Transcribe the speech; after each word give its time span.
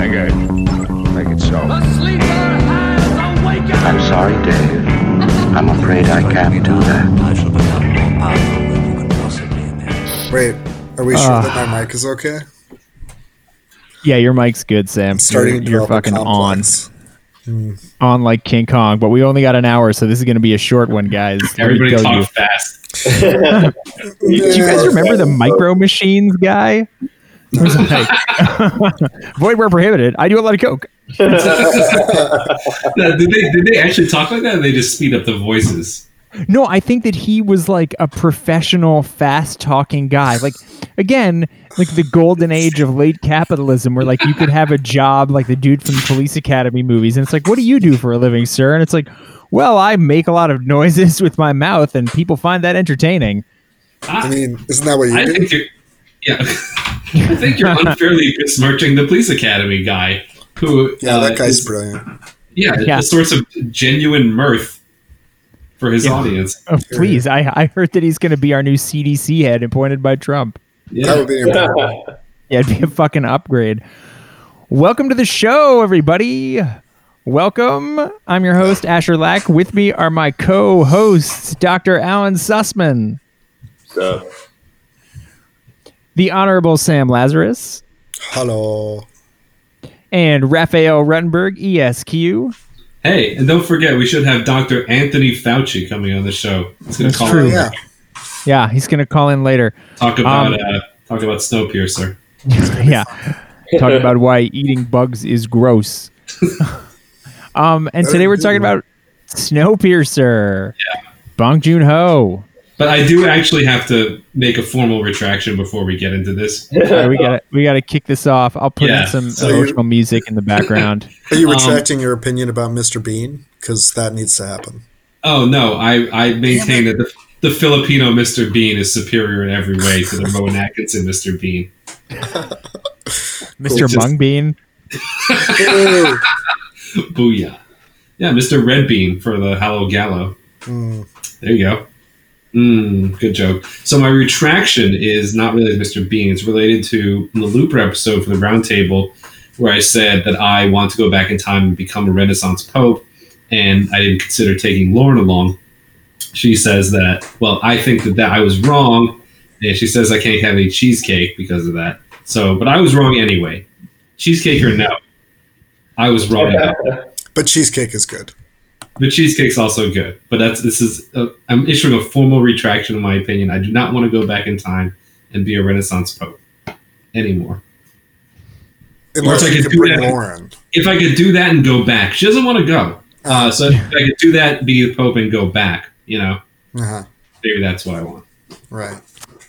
Okay. 0.00 0.30
Make 1.12 1.28
it 1.28 1.40
so. 1.40 1.58
I'm 3.82 4.00
sorry, 4.08 4.32
Dave. 4.44 4.86
I'm 5.56 5.68
afraid 5.68 6.06
I 6.06 6.22
can't 6.32 6.64
do 6.64 6.72
that. 6.80 7.10
Wait, 10.32 10.54
are 10.96 11.04
we 11.04 11.16
sure 11.16 11.30
Ah. 11.30 11.42
that 11.42 11.68
my 11.68 11.80
mic 11.80 11.92
is 11.94 12.06
okay? 12.06 12.38
Yeah, 14.04 14.16
your 14.16 14.32
mic's 14.32 14.64
good, 14.64 14.88
Sam. 14.88 15.18
Starting 15.18 15.54
you're, 15.54 15.62
you're 15.62 15.80
develop 15.80 15.90
a 15.90 16.10
fucking 16.10 16.16
on, 16.16 16.62
complex. 16.62 16.90
on 18.00 18.22
like 18.22 18.44
King 18.44 18.64
Kong. 18.66 18.98
But 18.98 19.08
we 19.10 19.22
only 19.22 19.42
got 19.42 19.54
an 19.56 19.64
hour, 19.66 19.92
so 19.92 20.06
this 20.06 20.18
is 20.20 20.24
going 20.24 20.36
to 20.36 20.40
be 20.40 20.54
a 20.54 20.58
short 20.58 20.88
one, 20.88 21.08
guys. 21.08 21.40
Let 21.42 21.58
me 21.58 21.64
Everybody 21.64 21.90
tell 21.90 22.02
talk 22.04 22.14
you. 22.16 22.24
fast. 22.24 22.76
Do 24.20 24.32
you 24.32 24.64
guys 24.64 24.86
remember 24.86 25.16
the 25.18 25.26
Micro 25.26 25.74
Machines 25.74 26.36
guy? 26.36 26.88
He 27.50 27.58
like, 27.58 28.08
Void 29.38 29.58
where 29.58 29.68
prohibited. 29.68 30.14
I 30.18 30.28
do 30.28 30.38
a 30.38 30.42
lot 30.42 30.54
of 30.54 30.60
coke. 30.60 30.86
No, 31.18 33.16
did 33.16 33.30
they 33.30 33.50
did 33.50 33.66
they 33.66 33.78
actually 33.78 34.08
talk 34.08 34.30
like 34.30 34.42
that? 34.42 34.58
Or 34.58 34.62
they 34.62 34.72
just 34.72 34.94
speed 34.96 35.14
up 35.14 35.24
the 35.24 35.36
voices. 35.36 36.06
No, 36.46 36.64
I 36.66 36.78
think 36.78 37.02
that 37.02 37.16
he 37.16 37.42
was 37.42 37.68
like 37.68 37.92
a 37.98 38.06
professional, 38.06 39.02
fast 39.02 39.58
talking 39.60 40.06
guy. 40.06 40.36
Like, 40.36 40.54
again, 40.96 41.48
like 41.76 41.88
the 41.96 42.04
golden 42.12 42.52
age 42.52 42.78
of 42.78 42.94
late 42.94 43.20
capitalism, 43.20 43.96
where 43.96 44.04
like 44.04 44.24
you 44.24 44.34
could 44.34 44.48
have 44.48 44.70
a 44.70 44.78
job 44.78 45.32
like 45.32 45.48
the 45.48 45.56
dude 45.56 45.82
from 45.82 45.96
the 45.96 46.04
Police 46.06 46.36
Academy 46.36 46.84
movies. 46.84 47.16
And 47.16 47.24
it's 47.24 47.32
like, 47.32 47.48
what 47.48 47.56
do 47.56 47.62
you 47.62 47.80
do 47.80 47.96
for 47.96 48.12
a 48.12 48.18
living, 48.18 48.46
sir? 48.46 48.74
And 48.74 48.82
it's 48.82 48.92
like, 48.92 49.08
well, 49.50 49.76
I 49.76 49.96
make 49.96 50.28
a 50.28 50.32
lot 50.32 50.52
of 50.52 50.64
noises 50.64 51.20
with 51.20 51.36
my 51.36 51.52
mouth, 51.52 51.96
and 51.96 52.08
people 52.12 52.36
find 52.36 52.62
that 52.62 52.76
entertaining. 52.76 53.44
I 54.02 54.28
mean, 54.28 54.56
isn't 54.68 54.86
that 54.86 54.98
what 54.98 55.08
you 55.08 55.16
I 55.18 55.24
do? 55.24 55.32
think 55.32 55.50
you're 55.50 55.66
yeah. 56.22 56.36
I 57.14 57.34
think 57.36 57.58
you're 57.58 57.68
unfairly 57.86 58.34
besmirching 58.38 58.94
the 58.96 59.06
police 59.06 59.28
academy 59.30 59.82
guy 59.82 60.24
who 60.58 60.96
Yeah, 61.00 61.16
uh, 61.16 61.28
that 61.28 61.38
guy's 61.38 61.58
is- 61.60 61.64
brilliant. 61.66 62.02
yeah, 62.54 62.78
Yeah. 62.80 62.98
a 62.98 63.02
source 63.02 63.32
of 63.32 63.46
genuine 63.70 64.32
mirth 64.32 64.80
for 65.78 65.90
his 65.90 66.04
Yeah. 66.04 66.12
audience. 66.12 66.62
Oh, 66.68 66.78
please, 66.92 67.26
I, 67.26 67.50
I 67.54 67.66
heard 67.66 67.92
that 67.92 68.02
he's 68.02 68.18
going 68.18 68.30
to 68.30 68.36
be 68.36 68.52
our 68.52 68.62
new 68.62 68.74
CDC 68.74 69.42
head 69.42 69.62
appointed 69.62 70.02
by 70.02 70.16
Trump. 70.16 70.58
That 70.88 70.94
Yeah. 70.96 71.16
would 71.16 71.28
be 71.28 71.40
incredible. 71.40 72.04
Yeah, 72.50 72.58
it'd 72.60 72.78
be 72.80 72.82
a 72.84 72.88
fucking 72.88 73.24
upgrade. 73.24 73.80
Welcome 74.70 75.08
to 75.08 75.14
the 75.14 75.24
show, 75.24 75.82
everybody. 75.82 76.60
Welcome. 77.24 78.10
I'm 78.26 78.44
your 78.44 78.56
host, 78.56 78.84
Asher 78.84 79.16
Lack. 79.16 79.48
With 79.48 79.72
me 79.72 79.92
are 79.92 80.10
my 80.10 80.32
co 80.32 80.82
hosts, 80.82 81.54
Dr. 81.54 82.00
Alan 82.00 82.34
Sussman, 82.34 83.20
So, 83.86 84.28
the 86.20 86.30
Honorable 86.30 86.76
Sam 86.76 87.08
Lazarus, 87.08 87.82
Hello. 88.18 89.00
and 90.12 90.52
Raphael 90.52 91.02
Ruttenberg, 91.02 91.56
ESQ. 91.58 92.54
Hey, 93.02 93.36
and 93.36 93.48
don't 93.48 93.64
forget, 93.64 93.96
we 93.96 94.04
should 94.04 94.26
have 94.26 94.44
Dr. 94.44 94.86
Anthony 94.90 95.30
Fauci 95.32 95.88
coming 95.88 96.12
on 96.14 96.24
the 96.24 96.30
show. 96.30 96.72
He's 96.84 96.98
going 96.98 97.10
to 97.10 97.16
That's 97.16 97.16
call 97.16 97.30
true. 97.30 97.46
in, 97.46 97.52
Yeah. 97.52 97.70
Yeah, 98.44 98.68
he's 98.68 98.86
going 98.86 98.98
to 98.98 99.06
call 99.06 99.30
in 99.30 99.42
later. 99.44 99.72
talk 99.96 100.18
about 100.18 100.48
Um, 100.48 100.52
uh, 100.54 100.80
talk 101.08 101.22
about 101.22 101.38
Snowpiercer. 101.38 102.18
yeah. 102.84 103.04
Talk 103.78 103.92
about 103.92 104.18
why 104.18 104.40
eating 104.40 104.84
bugs 104.84 105.24
is 105.24 105.46
gross. 105.46 106.10
um, 107.54 107.88
and 107.94 108.06
today 108.06 108.28
we're 108.28 108.36
talking 108.36 108.58
about 108.58 108.84
Snowpiercer. 109.28 110.74
Yeah. 110.94 111.00
Bong 111.38 111.62
Joon 111.62 111.80
Ho. 111.80 112.44
But 112.80 112.88
I 112.88 113.06
do 113.06 113.26
actually 113.28 113.66
have 113.66 113.86
to 113.88 114.22
make 114.32 114.56
a 114.56 114.62
formal 114.62 115.02
retraction 115.02 115.54
before 115.54 115.84
we 115.84 115.98
get 115.98 116.14
into 116.14 116.32
this. 116.32 116.66
All 116.74 116.80
right, 116.80 117.08
we 117.08 117.18
got 117.18 117.28
to 117.28 117.42
we 117.52 117.62
got 117.62 117.74
to 117.74 117.82
kick 117.82 118.06
this 118.06 118.26
off. 118.26 118.56
I'll 118.56 118.70
put 118.70 118.88
Yeah, 118.88 119.02
in 119.02 119.06
some 119.08 119.30
so 119.30 119.50
emotional 119.50 119.82
music 119.84 120.22
in 120.28 120.34
the 120.34 120.40
background. 120.40 121.06
Are 121.30 121.36
you 121.36 121.46
Um, 121.50 121.54
retracting 121.56 122.00
your 122.00 122.12
opinion 122.14 122.48
about 122.48 122.70
Mr. 122.70 123.04
Bean? 123.04 123.44
Because 123.60 123.92
that 123.92 124.14
needs 124.14 124.34
to 124.38 124.46
happen. 124.46 124.80
Oh 125.22 125.44
no, 125.44 125.74
I, 125.74 126.08
I 126.10 126.32
maintain 126.32 126.86
that 126.86 126.96
the, 126.96 127.12
the 127.42 127.50
Filipino 127.50 128.12
Mr. 128.12 128.50
Bean 128.50 128.78
is 128.78 128.92
superior 128.94 129.44
in 129.46 129.50
every 129.50 129.76
way 129.76 130.02
to 130.04 130.16
the 130.16 130.32
Rowan 130.34 130.56
Atkinson 130.56 131.04
Mr. 131.04 131.38
Bean. 131.38 131.70
Mr. 133.60 133.78
Just- 133.80 133.96
Mung 133.98 134.16
Bean. 134.16 134.56
Ew. 134.90 136.18
Booyah. 137.12 137.58
Yeah, 138.16 138.30
Mr. 138.32 138.64
Red 138.66 138.88
Bean 138.88 139.20
for 139.20 139.38
the 139.38 139.58
Hallow 139.58 139.88
Gallo. 139.88 140.36
Mm. 140.60 141.06
There 141.40 141.52
you 141.52 141.64
go. 141.64 141.86
Mm, 142.54 143.18
good 143.20 143.34
joke. 143.34 143.64
So 143.84 143.98
my 143.98 144.08
retraction 144.08 144.94
is 144.94 145.34
not 145.34 145.54
related 145.54 145.82
to 145.82 146.00
Mr. 146.00 146.08
Bean. 146.08 146.32
It's 146.32 146.44
related 146.44 146.82
to 146.84 147.30
the 147.34 147.46
Looper 147.46 147.78
episode 147.78 148.24
for 148.24 148.30
the 148.30 148.36
Roundtable, 148.36 149.12
where 149.56 149.72
I 149.72 149.78
said 149.78 150.24
that 150.24 150.36
I 150.36 150.68
want 150.68 150.90
to 150.92 150.96
go 150.96 151.10
back 151.10 151.30
in 151.30 151.38
time 151.38 151.62
and 151.68 151.76
become 151.76 152.08
a 152.08 152.12
Renaissance 152.12 152.64
Pope, 152.64 153.06
and 153.50 153.88
I 153.94 154.00
didn't 154.00 154.20
consider 154.20 154.56
taking 154.56 154.94
Lauren 154.94 155.18
along. 155.18 155.58
She 156.18 156.56
says 156.56 156.90
that, 156.92 157.28
well, 157.40 157.60
I 157.62 157.76
think 157.76 158.04
that, 158.04 158.16
that 158.16 158.32
I 158.32 158.40
was 158.40 158.60
wrong, 158.60 159.22
and 159.62 159.76
she 159.76 159.86
says 159.86 160.10
I 160.10 160.20
can't 160.20 160.42
have 160.42 160.54
any 160.54 160.70
cheesecake 160.70 161.36
because 161.36 161.66
of 161.66 161.74
that. 161.74 162.00
So, 162.24 162.56
but 162.56 162.68
I 162.68 162.80
was 162.80 162.94
wrong 162.94 163.18
anyway. 163.18 163.66
Cheesecake 164.16 164.62
or 164.62 164.76
no? 164.76 164.88
I 165.96 166.10
was 166.10 166.30
wrong. 166.30 166.54
about. 166.54 166.76
But 167.32 167.46
cheesecake 167.46 167.94
is 167.94 168.06
good. 168.06 168.32
The 168.98 169.10
cheesecake's 169.10 169.56
also 169.56 169.90
good, 169.92 170.20
but 170.28 170.38
that's 170.38 170.62
this 170.62 170.80
is 170.80 171.08
i 171.14 171.28
I'm 171.48 171.66
issuing 171.66 171.94
a 171.98 172.02
formal 172.02 172.42
retraction 172.42 172.96
in 172.96 173.02
my 173.02 173.14
opinion. 173.14 173.50
I 173.50 173.58
do 173.58 173.72
not 173.72 173.94
want 173.94 174.04
to 174.04 174.10
go 174.10 174.26
back 174.26 174.46
in 174.46 174.58
time 174.58 174.94
and 175.32 175.44
be 175.44 175.54
a 175.54 175.62
Renaissance 175.62 176.16
pope 176.18 176.40
anymore. 177.14 177.62
Unless 179.14 179.42
I 179.44 179.50
could 179.54 179.70
do 179.70 179.78
that. 179.88 180.56
If 180.72 180.86
I 180.86 180.98
could 180.98 181.16
do 181.16 181.32
that 181.32 181.50
and 181.50 181.64
go 181.64 181.84
back, 181.84 182.12
she 182.12 182.26
doesn't 182.26 182.44
want 182.44 182.58
to 182.58 182.64
go. 182.64 183.00
Uh, 183.24 183.50
so 183.50 183.66
if 183.66 183.86
I 183.88 184.06
could 184.06 184.16
do 184.18 184.32
that, 184.32 184.64
be 184.64 184.86
the 184.86 184.94
pope, 184.94 185.16
and 185.16 185.30
go 185.30 185.46
back, 185.46 185.90
you 186.06 186.18
know, 186.18 186.40
Uh-huh. 186.76 187.04
maybe 187.42 187.60
that's 187.60 187.84
what 187.84 187.96
I 187.96 188.02
want. 188.02 188.24
Right. 188.70 188.98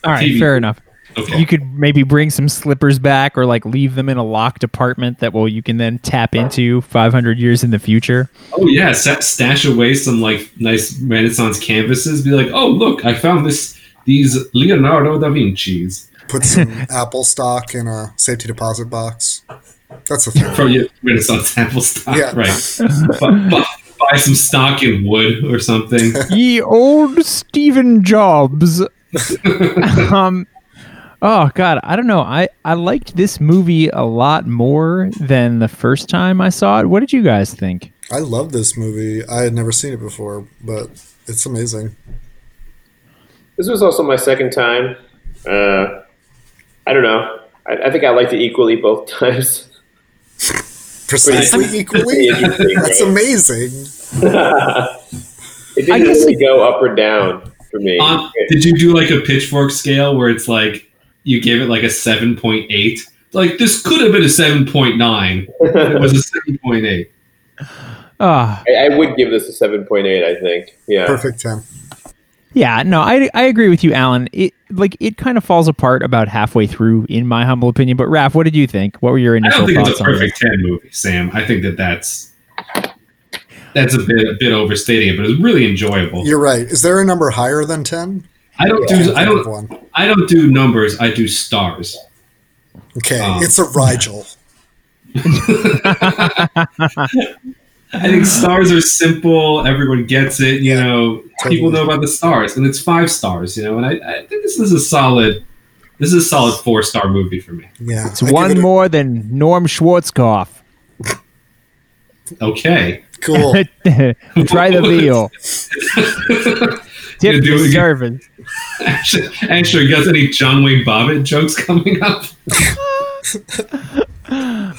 All 0.04 0.12
right, 0.14 0.28
TV. 0.30 0.40
fair 0.40 0.58
enough. 0.58 0.80
Okay. 1.18 1.38
You 1.40 1.46
could 1.46 1.64
maybe 1.74 2.04
bring 2.04 2.30
some 2.30 2.48
slippers 2.48 2.98
back 3.00 3.38
or 3.38 3.46
like 3.46 3.66
leave 3.66 3.96
them 3.96 4.08
in 4.10 4.18
a 4.18 4.24
locked 4.24 4.64
apartment 4.64 5.20
that 5.20 5.34
will 5.34 5.48
you 5.48 5.62
can 5.62 5.78
then 5.78 6.00
tap 6.00 6.36
into 6.36 6.82
500 6.82 7.38
years 7.38 7.64
in 7.64 7.72
the 7.72 7.80
future. 7.80 8.30
oh 8.54 8.66
yeah, 8.68 8.92
set, 8.94 9.24
stash 9.24 9.66
away 9.66 9.94
some 9.94 10.22
like 10.22 10.50
nice 10.58 11.00
Renaissance 11.02 11.60
canvases. 11.60 12.24
Be 12.24 12.32
like, 12.32 12.48
oh 12.54 12.68
look, 12.68 13.04
I 13.06 13.14
found 13.14 13.46
this 13.46 13.78
these 14.06 14.38
Leonardo 14.54 15.20
da 15.20 15.30
Vinci's 15.30 16.10
Put 16.28 16.44
some 16.46 16.72
apple 16.90 17.24
stock 17.26 17.76
in 17.76 17.88
a 17.88 18.14
safety 18.16 18.48
deposit 18.48 18.86
box. 18.90 19.44
That's 20.08 20.26
the 20.26 20.32
thing. 20.32 20.54
from 20.56 20.70
your 20.70 20.86
Renaissance 21.04 21.58
apple 21.58 21.82
stock, 21.82 22.16
Yeah. 22.16 22.32
right? 22.34 22.80
Bu- 23.20 23.50
bu- 23.50 23.64
buy 24.00 24.16
some 24.18 24.36
stock 24.36 24.82
in 24.82 25.06
wood 25.06 25.44
or 25.44 25.60
something. 25.60 26.14
Ye 26.30 26.62
old 26.62 27.24
Stephen 27.26 28.02
Jobs. 28.04 28.82
um 30.12 30.48
Oh 31.24 31.50
god, 31.54 31.80
I 31.84 31.96
don't 31.96 32.08
know. 32.08 32.22
I 32.22 32.48
I 32.66 32.74
liked 32.74 33.16
this 33.16 33.40
movie 33.40 33.90
a 33.90 34.02
lot 34.04 34.48
more 34.48 35.10
than 35.20 35.60
the 35.60 35.68
first 35.68 36.10
time 36.10 36.42
I 36.42 36.50
saw 36.50 36.80
it. 36.80 36.86
What 36.88 37.02
did 37.02 37.14
you 37.14 37.22
guys 37.22 37.54
think? 37.54 37.92
I 38.12 38.20
love 38.20 38.52
this 38.52 38.76
movie. 38.76 39.24
I 39.28 39.42
had 39.42 39.54
never 39.54 39.72
seen 39.72 39.94
it 39.94 40.00
before, 40.00 40.48
but 40.62 40.90
it's 41.28 41.46
amazing. 41.46 41.96
this 43.58 43.70
was 43.70 43.82
also 43.84 44.02
my 44.04 44.16
second 44.16 44.52
time. 44.52 44.96
Uh, 45.46 46.02
I 46.88 46.94
don't 46.94 47.04
know. 47.04 47.40
I, 47.68 47.74
I 47.86 47.92
think 47.92 48.04
I 48.04 48.10
liked 48.10 48.34
it 48.34 48.42
equally 48.42 48.76
both 48.76 49.08
times. 49.20 49.68
Precisely 51.08 51.80
equally? 51.80 52.30
That's 52.32 53.02
amazing. 53.02 53.70
It 55.78 55.90
I 55.90 56.00
didn't 56.00 56.08
guess 56.08 56.18
really 56.26 56.34
it- 56.34 56.40
go 56.42 56.68
up 56.68 56.82
or 56.82 56.94
down 56.94 57.50
for 57.72 57.80
me. 57.80 57.98
Um, 57.98 58.30
did 58.50 58.66
you 58.66 58.78
do 58.78 58.94
like 58.94 59.10
a 59.10 59.22
pitchfork 59.22 59.72
scale 59.72 60.18
where 60.18 60.30
it's 60.30 60.50
like 60.50 60.91
you 61.24 61.42
gave 61.42 61.62
it 61.62 61.66
like 61.68 61.84
a 61.84 61.90
seven 61.90 62.36
point 62.36 62.72
eight? 62.72 63.00
Like 63.34 63.58
this 63.58 63.82
could 63.82 64.02
have 64.02 64.12
been 64.12 64.24
a 64.24 64.30
seven 64.30 64.66
point 64.66 64.98
nine. 64.98 65.48
It 65.62 66.00
was 66.00 66.14
a 66.14 66.22
seven 66.22 66.58
point 66.60 66.86
eight. 66.86 67.12
Ah, 68.24 68.64
I, 68.68 68.86
I 68.86 68.98
would 69.00 69.16
give 69.16 69.32
this 69.32 69.50
a 69.50 69.52
seven 69.52 69.84
point 69.84 70.06
eight. 70.06 70.24
I 70.24 70.40
think. 70.40 70.78
Yeah. 70.88 71.08
Perfect 71.08 71.42
10. 71.42 71.64
Yeah, 72.54 72.84
no, 72.84 73.02
I, 73.02 73.32
I 73.34 73.44
agree 73.46 73.68
with 73.68 73.84
you, 73.84 73.94
Alan. 73.94 74.30
It 74.32 74.54
like 74.70 74.96
it 75.00 75.18
kind 75.18 75.40
of 75.40 75.44
falls 75.44 75.68
apart 75.68 76.04
about 76.04 76.28
halfway 76.28 76.68
through, 76.68 77.08
in 77.10 77.26
my 77.26 77.46
humble 77.46 77.68
opinion. 77.70 77.98
But 77.98 78.10
Raph, 78.10 78.36
what 78.36 78.44
did 78.44 78.56
you 78.56 78.68
think? 78.68 78.98
What 78.98 79.12
were 79.12 79.18
your 79.18 79.34
I 79.34 79.38
initial 79.38 79.66
don't 79.66 79.68
think 79.68 79.80
thoughts 79.80 79.90
it's 79.92 80.02
a 80.02 80.04
on 80.04 80.10
it? 80.10 80.14
perfect 80.14 80.38
ten 80.38 80.62
movie, 80.62 80.92
Sam. 80.92 81.32
I 81.34 81.44
think 81.44 81.64
that 81.64 81.78
that's 81.78 82.32
that's 83.74 83.96
a 83.96 84.00
bit 84.00 84.28
a 84.28 84.36
bit 84.40 84.52
overstating 84.52 85.14
it, 85.14 85.18
but 85.18 85.26
it's 85.26 85.42
really 85.42 85.68
enjoyable. 85.68 86.26
You're 86.28 86.40
right. 86.40 86.62
Is 86.62 86.82
there 86.82 87.00
a 87.02 87.06
number 87.06 87.30
higher 87.30 87.64
than 87.66 87.84
10? 87.84 88.28
I 88.62 88.68
don't 88.68 88.88
do 88.88 89.14
I 89.16 89.26
don't 89.26 89.48
one. 89.48 89.68
I 89.94 90.06
don't 90.08 90.28
do 90.30 90.52
numbers. 90.52 91.00
I 91.00 91.12
do 91.12 91.28
stars. 91.28 91.98
Okay, 92.98 93.20
Um, 93.20 93.42
it's 93.44 93.58
a 93.60 93.64
Rigel. 93.66 94.26
I 97.94 98.08
think 98.10 98.26
stars 98.26 98.72
are 98.72 98.80
simple. 98.82 99.66
Everyone 99.68 100.06
gets 100.06 100.40
it. 100.40 100.62
You 100.62 100.76
know, 100.76 101.24
Totally. 101.42 101.56
people 101.58 101.72
know 101.72 101.84
about 101.84 102.02
the 102.02 102.08
stars, 102.08 102.56
and 102.56 102.66
it's 102.66 102.80
five 102.82 103.12
stars. 103.12 103.58
You 103.58 103.64
know, 103.64 103.78
and 103.78 103.86
I, 103.86 103.92
I 103.92 104.26
think 104.28 104.44
this 104.44 104.60
is 104.60 104.72
a 104.72 104.80
solid. 104.80 105.44
This 106.00 106.14
is 106.14 106.26
a 106.26 106.28
solid 106.28 106.54
four 106.64 106.82
star 106.84 107.10
movie 107.10 107.40
for 107.40 107.54
me. 107.54 107.68
Yeah, 107.80 108.08
It's 108.08 108.24
I 108.24 108.32
one 108.32 108.52
it 108.52 108.58
a- 108.58 108.62
more 108.62 108.88
than 108.90 109.38
Norm 109.38 109.68
Schwarzkopf. 109.68 110.48
Okay. 112.42 113.04
Cool. 113.20 113.54
Try 114.46 114.72
the 114.72 114.82
veal. 114.88 115.30
Tip 117.22 117.44
do 117.44 117.58
the 117.58 117.64
it 117.64 117.68
again. 117.70 117.72
servant. 117.72 118.24
Actually, 118.86 119.30
actually, 119.50 119.84
you 119.86 119.96
guys 119.96 120.08
any 120.08 120.28
John 120.28 120.64
Wayne 120.64 120.84
Bobbitt 120.84 121.24
jokes 121.24 121.56
coming 121.56 122.02
up? 122.04 122.26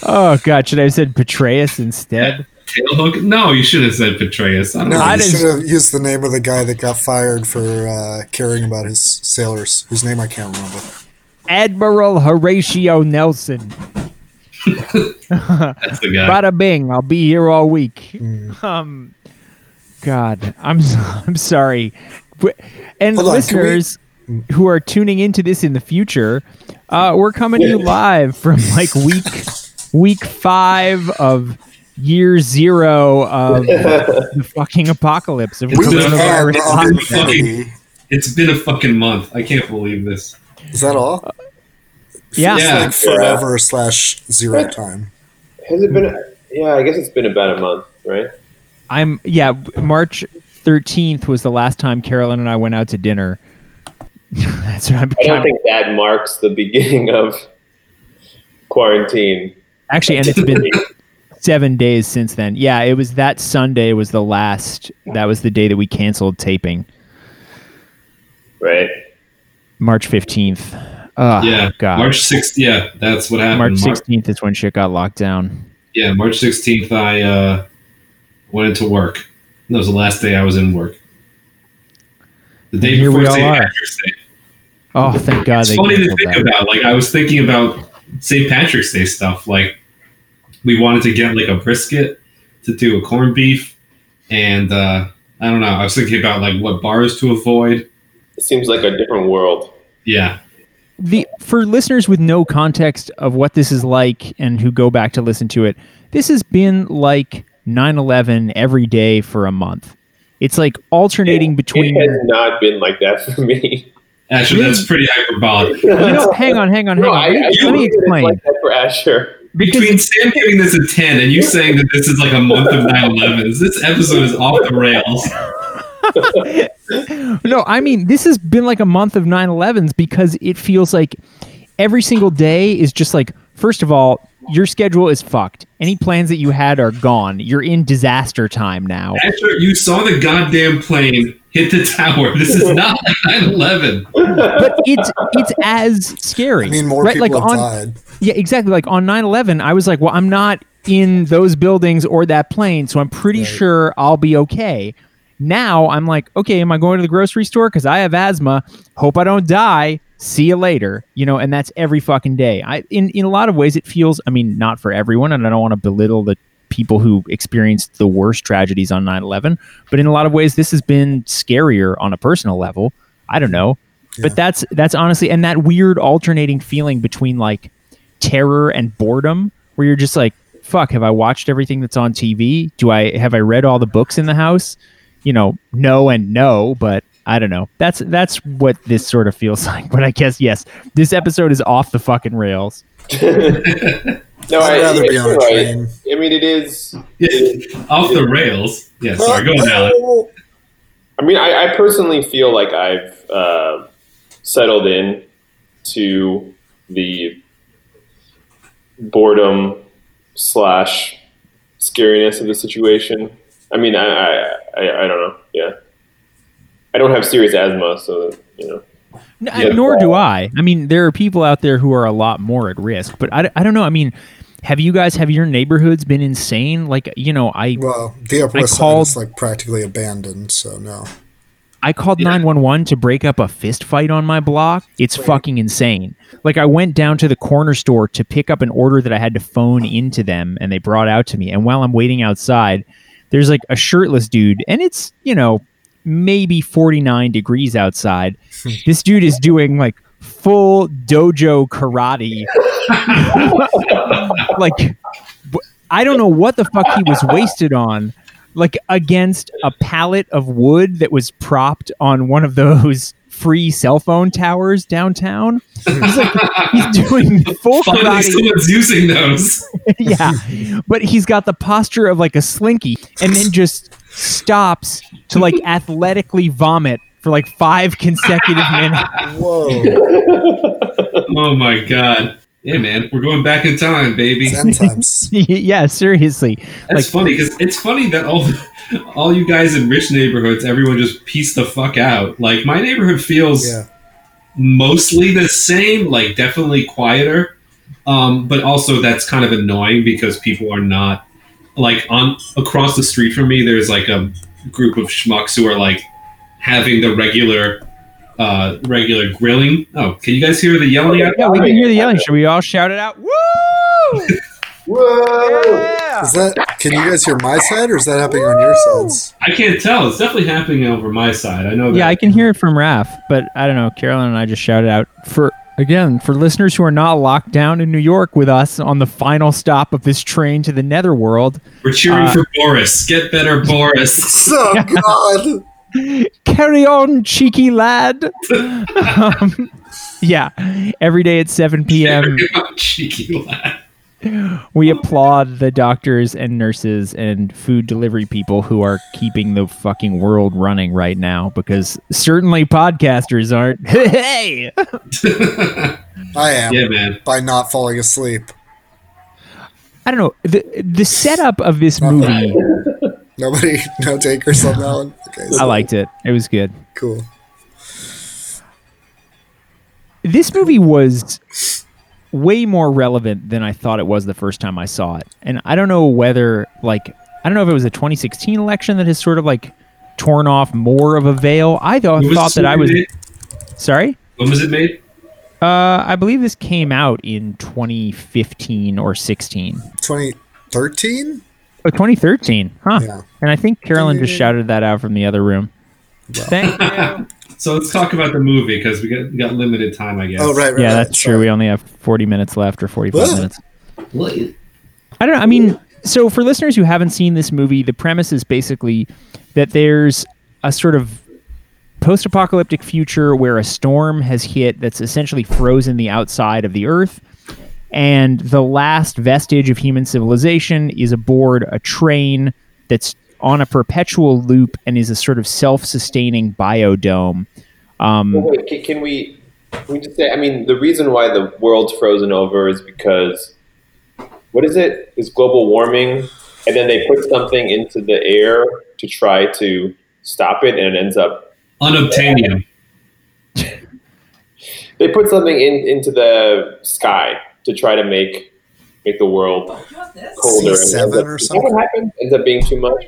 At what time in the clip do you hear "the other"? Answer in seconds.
395.14-395.42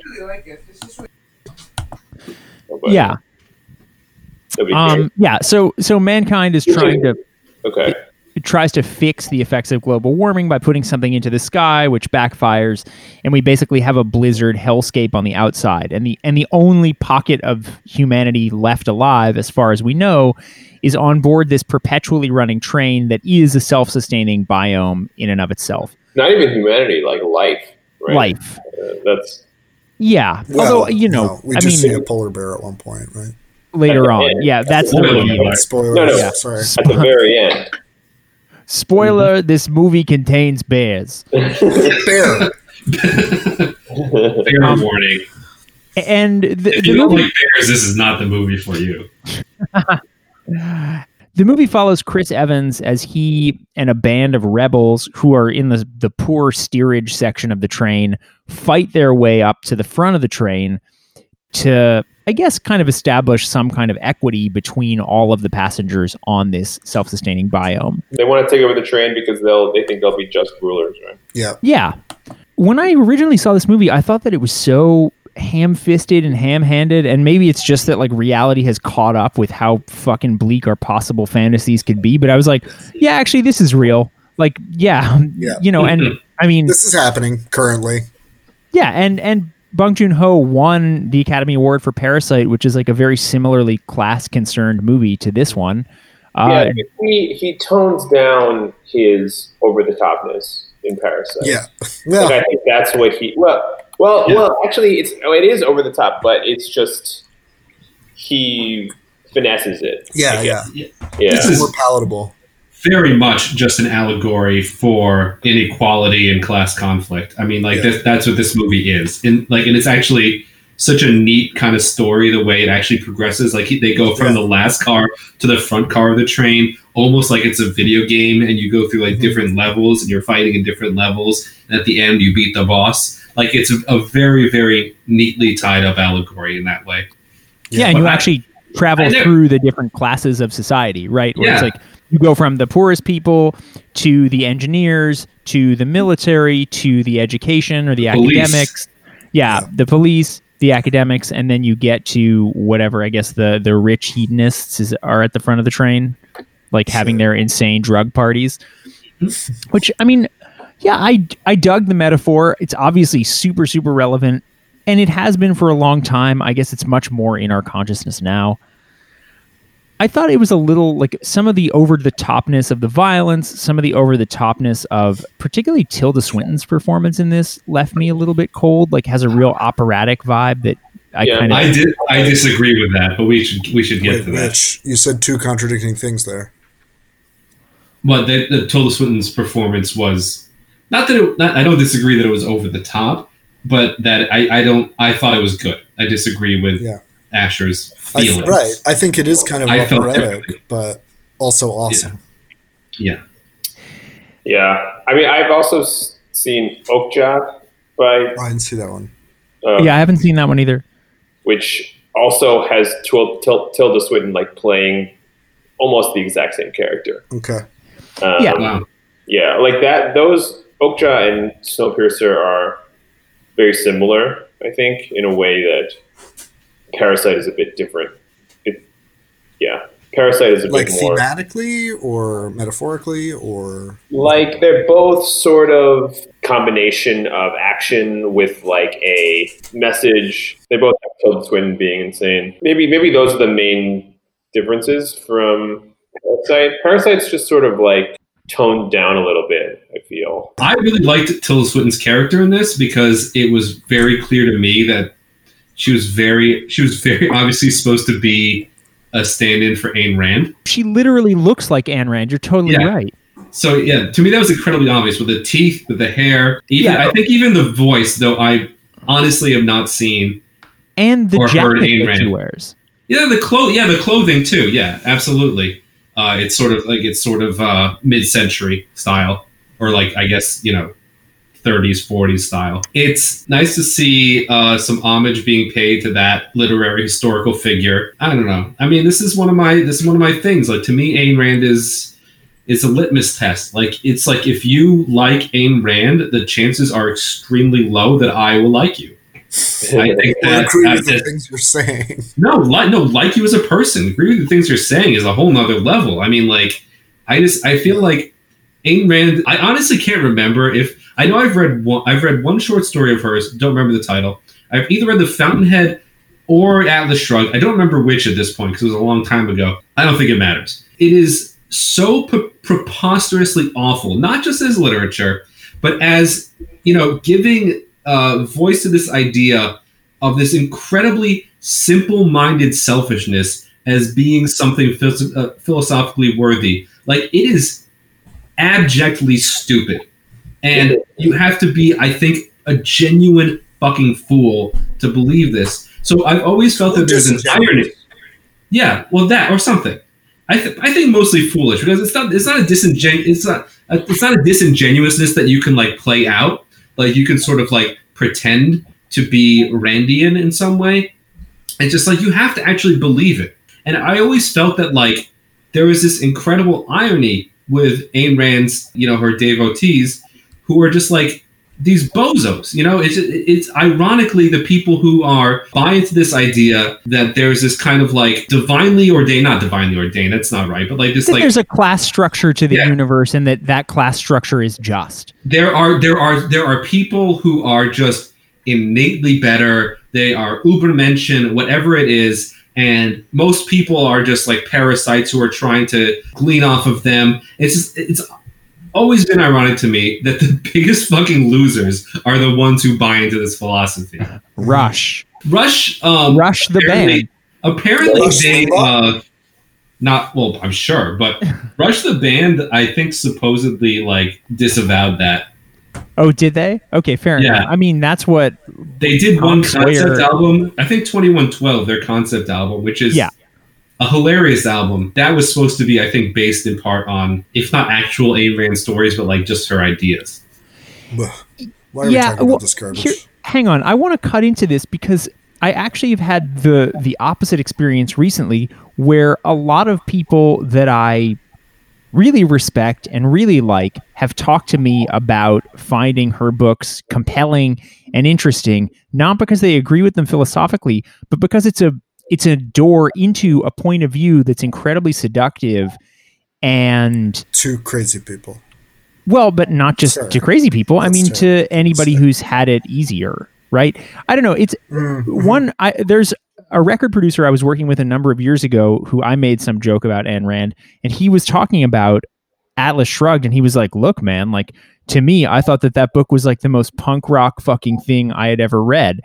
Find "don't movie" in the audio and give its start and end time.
46.97-47.23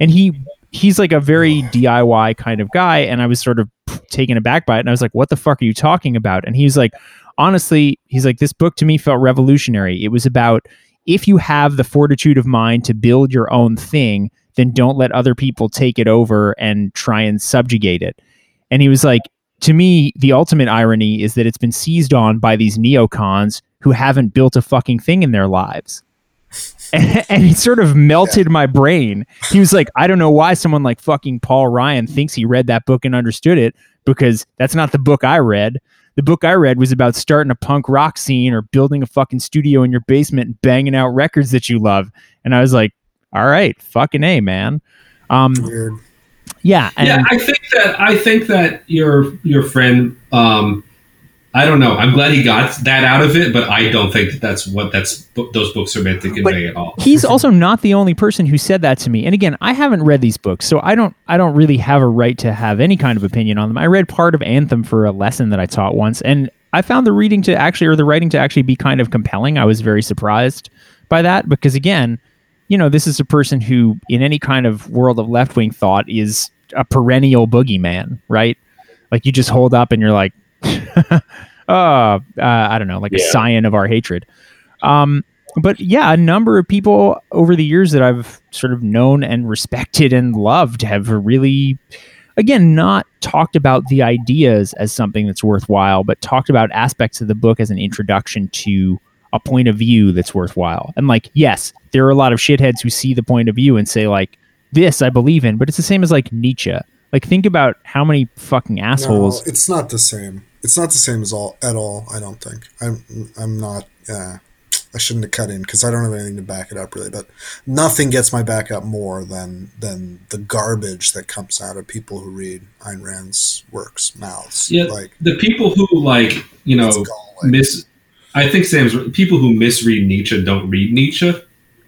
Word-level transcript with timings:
And 0.00 0.10
he 0.10 0.32
he's 0.70 0.98
like 0.98 1.12
a 1.12 1.20
very 1.20 1.62
DIY 1.64 2.36
kind 2.38 2.60
of 2.60 2.70
guy 2.70 2.98
and 2.98 3.20
I 3.22 3.26
was 3.26 3.40
sort 3.40 3.60
of 3.60 3.70
taken 4.10 4.36
aback 4.36 4.64
by 4.64 4.78
it 4.78 4.80
and 4.80 4.88
I 4.88 4.92
was 4.92 5.02
like, 5.02 5.14
"What 5.14 5.28
the 5.28 5.36
fuck 5.36 5.60
are 5.60 5.66
you 5.66 5.74
talking 5.74 6.16
about?" 6.16 6.46
And 6.46 6.56
he 6.56 6.64
was 6.64 6.78
like, 6.78 6.92
"Honestly, 7.36 8.00
he's 8.06 8.24
like 8.24 8.38
this 8.38 8.54
book 8.54 8.76
to 8.76 8.86
me 8.86 8.96
felt 8.96 9.20
revolutionary. 9.20 10.02
It 10.02 10.08
was 10.08 10.24
about 10.24 10.66
if 11.04 11.28
you 11.28 11.36
have 11.36 11.76
the 11.76 11.84
fortitude 11.84 12.38
of 12.38 12.46
mind 12.46 12.86
to 12.86 12.94
build 12.94 13.30
your 13.30 13.52
own 13.52 13.76
thing, 13.76 14.30
then 14.56 14.72
don't 14.72 14.96
let 14.96 15.12
other 15.12 15.34
people 15.34 15.68
take 15.68 15.98
it 15.98 16.08
over 16.08 16.52
and 16.52 16.94
try 16.94 17.20
and 17.20 17.40
subjugate 17.40 18.02
it. 18.02 18.20
And 18.70 18.82
he 18.82 18.88
was 18.88 19.04
like, 19.04 19.22
to 19.60 19.72
me, 19.72 20.12
the 20.16 20.32
ultimate 20.32 20.68
irony 20.68 21.22
is 21.22 21.34
that 21.34 21.46
it's 21.46 21.58
been 21.58 21.72
seized 21.72 22.12
on 22.12 22.38
by 22.38 22.56
these 22.56 22.78
neocons 22.78 23.62
who 23.80 23.92
haven't 23.92 24.34
built 24.34 24.56
a 24.56 24.62
fucking 24.62 24.98
thing 24.98 25.22
in 25.22 25.32
their 25.32 25.48
lives. 25.48 26.02
And, 26.92 27.44
it 27.44 27.56
sort 27.56 27.80
of 27.80 27.96
melted 27.96 28.48
my 28.48 28.66
brain. 28.66 29.26
He 29.50 29.58
was 29.58 29.72
like, 29.72 29.88
I 29.96 30.06
don't 30.06 30.18
know 30.18 30.30
why 30.30 30.54
someone 30.54 30.84
like 30.84 31.00
fucking 31.00 31.40
Paul 31.40 31.66
Ryan 31.66 32.06
thinks 32.06 32.34
he 32.34 32.44
read 32.44 32.68
that 32.68 32.86
book 32.86 33.04
and 33.04 33.16
understood 33.16 33.58
it 33.58 33.74
because 34.04 34.46
that's 34.58 34.76
not 34.76 34.92
the 34.92 34.98
book 35.00 35.24
I 35.24 35.38
read. 35.38 35.78
The 36.14 36.22
book 36.22 36.44
I 36.44 36.52
read 36.52 36.78
was 36.78 36.92
about 36.92 37.16
starting 37.16 37.50
a 37.50 37.56
punk 37.56 37.88
rock 37.88 38.16
scene 38.16 38.52
or 38.52 38.62
building 38.62 39.02
a 39.02 39.06
fucking 39.06 39.40
studio 39.40 39.82
in 39.82 39.90
your 39.90 40.02
basement 40.02 40.46
and 40.46 40.60
banging 40.60 40.94
out 40.94 41.08
records 41.08 41.50
that 41.50 41.68
you 41.68 41.80
love. 41.80 42.12
And 42.44 42.54
I 42.54 42.60
was 42.60 42.72
like, 42.72 42.92
all 43.34 43.46
right, 43.46 43.80
fucking 43.82 44.22
A, 44.22 44.40
man. 44.40 44.80
Um, 45.30 45.54
Weird. 45.60 45.94
yeah. 46.62 46.90
And 46.96 47.08
yeah, 47.08 47.24
I 47.30 47.38
think 47.38 47.60
that 47.72 48.00
I 48.00 48.16
think 48.16 48.46
that 48.46 48.82
your 48.86 49.34
your 49.42 49.62
friend, 49.62 50.16
um, 50.32 50.84
I 51.54 51.64
don't 51.64 51.78
know. 51.78 51.96
I'm 51.96 52.12
glad 52.12 52.32
he 52.32 52.42
got 52.42 52.76
that 52.84 53.04
out 53.04 53.22
of 53.22 53.36
it, 53.36 53.52
but 53.52 53.68
I 53.68 53.88
don't 53.88 54.12
think 54.12 54.32
that 54.32 54.40
that's 54.40 54.66
what 54.66 54.92
that's 54.92 55.28
those 55.52 55.72
books 55.72 55.96
are 55.96 56.02
meant 56.02 56.22
to 56.22 56.32
convey 56.32 56.66
at 56.66 56.76
all. 56.76 56.94
he's 56.98 57.24
also 57.24 57.48
not 57.48 57.80
the 57.82 57.94
only 57.94 58.12
person 58.12 58.44
who 58.44 58.58
said 58.58 58.82
that 58.82 58.98
to 58.98 59.10
me. 59.10 59.24
And 59.24 59.34
again, 59.34 59.56
I 59.60 59.72
haven't 59.72 60.02
read 60.02 60.20
these 60.20 60.36
books, 60.36 60.66
so 60.66 60.80
I 60.82 60.94
don't 60.94 61.14
I 61.28 61.36
don't 61.36 61.54
really 61.54 61.76
have 61.78 62.02
a 62.02 62.06
right 62.08 62.36
to 62.38 62.52
have 62.52 62.80
any 62.80 62.96
kind 62.96 63.16
of 63.16 63.24
opinion 63.24 63.58
on 63.58 63.68
them. 63.68 63.78
I 63.78 63.86
read 63.86 64.08
part 64.08 64.34
of 64.34 64.42
Anthem 64.42 64.82
for 64.82 65.04
a 65.04 65.12
lesson 65.12 65.50
that 65.50 65.60
I 65.60 65.66
taught 65.66 65.94
once, 65.94 66.20
and 66.22 66.50
I 66.72 66.82
found 66.82 67.06
the 67.06 67.12
reading 67.12 67.40
to 67.42 67.54
actually 67.54 67.86
or 67.86 67.94
the 67.94 68.04
writing 68.04 68.30
to 68.30 68.38
actually 68.38 68.62
be 68.62 68.74
kind 68.74 69.00
of 69.00 69.10
compelling. 69.10 69.56
I 69.56 69.64
was 69.64 69.80
very 69.80 70.02
surprised 70.02 70.70
by 71.08 71.22
that 71.22 71.48
because 71.48 71.76
again, 71.76 72.18
you 72.68 72.78
know, 72.78 72.88
this 72.88 73.06
is 73.06 73.20
a 73.20 73.24
person 73.24 73.60
who 73.60 73.98
in 74.08 74.22
any 74.22 74.38
kind 74.38 74.66
of 74.66 74.88
world 74.90 75.18
of 75.18 75.28
left 75.28 75.56
wing 75.56 75.70
thought 75.70 76.08
is 76.08 76.50
a 76.74 76.84
perennial 76.84 77.46
boogeyman, 77.46 78.18
right? 78.28 78.56
Like 79.10 79.26
you 79.26 79.32
just 79.32 79.50
hold 79.50 79.74
up 79.74 79.92
and 79.92 80.00
you're 80.00 80.12
like, 80.12 80.32
oh, 80.64 81.22
uh, 81.68 82.20
I 82.38 82.78
don't 82.78 82.88
know, 82.88 82.98
like 82.98 83.12
a 83.12 83.18
Yeah. 83.18 83.30
scion 83.30 83.64
of 83.64 83.74
our 83.74 83.86
hatred. 83.86 84.26
Um, 84.82 85.24
but 85.56 85.78
yeah, 85.78 86.12
a 86.12 86.16
number 86.16 86.58
of 86.58 86.66
people 86.66 87.22
over 87.32 87.54
the 87.54 87.64
years 87.64 87.92
that 87.92 88.02
I've 88.02 88.40
sort 88.50 88.72
of 88.72 88.82
known 88.82 89.22
and 89.22 89.48
respected 89.48 90.12
and 90.12 90.34
loved 90.34 90.82
have 90.82 91.08
really, 91.08 91.78
again, 92.36 92.74
not 92.74 93.06
talked 93.20 93.54
about 93.54 93.86
the 93.86 94.02
ideas 94.02 94.72
as 94.74 94.92
something 94.92 95.26
that's 95.26 95.44
worthwhile, 95.44 96.02
but 96.02 96.20
talked 96.20 96.50
about 96.50 96.72
aspects 96.72 97.20
of 97.20 97.28
the 97.28 97.34
book 97.36 97.60
as 97.60 97.70
an 97.70 97.78
introduction 97.78 98.48
to 98.48 99.00
a 99.34 99.40
point 99.40 99.68
of 99.68 99.76
view 99.76 100.12
that's 100.12 100.34
worthwhile. 100.34 100.94
And 100.96 101.08
like, 101.08 101.28
yes, 101.34 101.74
there 101.90 102.06
are 102.06 102.10
a 102.10 102.14
lot 102.14 102.32
of 102.32 102.38
shitheads 102.38 102.80
who 102.82 102.88
see 102.88 103.12
the 103.12 103.22
point 103.22 103.48
of 103.50 103.56
view 103.56 103.76
and 103.76 103.86
say 103.86 104.08
like, 104.08 104.38
"This 104.72 105.02
I 105.02 105.10
believe 105.10 105.44
in," 105.44 105.56
but 105.58 105.68
it's 105.68 105.76
the 105.76 105.82
same 105.82 106.02
as 106.02 106.10
like 106.10 106.32
Nietzsche. 106.32 106.74
Like, 107.12 107.26
think 107.26 107.44
about 107.46 107.76
how 107.84 108.04
many 108.04 108.28
fucking 108.36 108.80
assholes. 108.80 109.44
No, 109.44 109.50
it's 109.50 109.68
not 109.68 109.90
the 109.90 109.98
same. 109.98 110.44
It's 110.62 110.76
not 110.76 110.90
the 110.90 110.98
same 110.98 111.22
as 111.22 111.32
all 111.32 111.56
at 111.62 111.76
all. 111.76 112.06
I 112.12 112.18
don't 112.18 112.40
think. 112.40 112.66
I'm. 112.80 113.04
I'm 113.36 113.60
not. 113.60 113.86
Yeah, 114.08 114.38
I 114.94 114.98
shouldn't 114.98 115.24
have 115.24 115.32
cut 115.32 115.50
in 115.50 115.62
because 115.62 115.82
I 115.82 115.90
don't 115.90 116.04
have 116.04 116.12
anything 116.12 116.36
to 116.36 116.42
back 116.42 116.70
it 116.70 116.78
up 116.78 116.94
really. 116.94 117.10
But 117.10 117.28
nothing 117.66 118.10
gets 118.10 118.32
my 118.32 118.42
back 118.42 118.70
up 118.70 118.84
more 118.84 119.24
than 119.24 119.70
than 119.78 120.20
the 120.30 120.38
garbage 120.38 121.12
that 121.12 121.26
comes 121.26 121.60
out 121.60 121.76
of 121.76 121.86
people 121.86 122.20
who 122.20 122.30
read 122.30 122.62
Ayn 122.80 123.02
Rand's 123.02 123.64
works 123.72 124.16
mouths. 124.16 124.70
Yeah, 124.70 124.84
Like 124.84 125.16
the 125.20 125.36
people 125.36 125.70
who 125.70 125.86
like 125.92 126.44
you 126.64 126.76
know 126.76 126.88
it's 126.88 127.10
miss. 127.44 127.84
I 128.34 128.48
think 128.48 128.64
Sam's 128.64 128.94
people 129.12 129.38
who 129.38 129.52
misread 129.54 130.06
Nietzsche 130.06 130.42
don't 130.42 130.68
read 130.68 130.92
Nietzsche. 130.92 131.32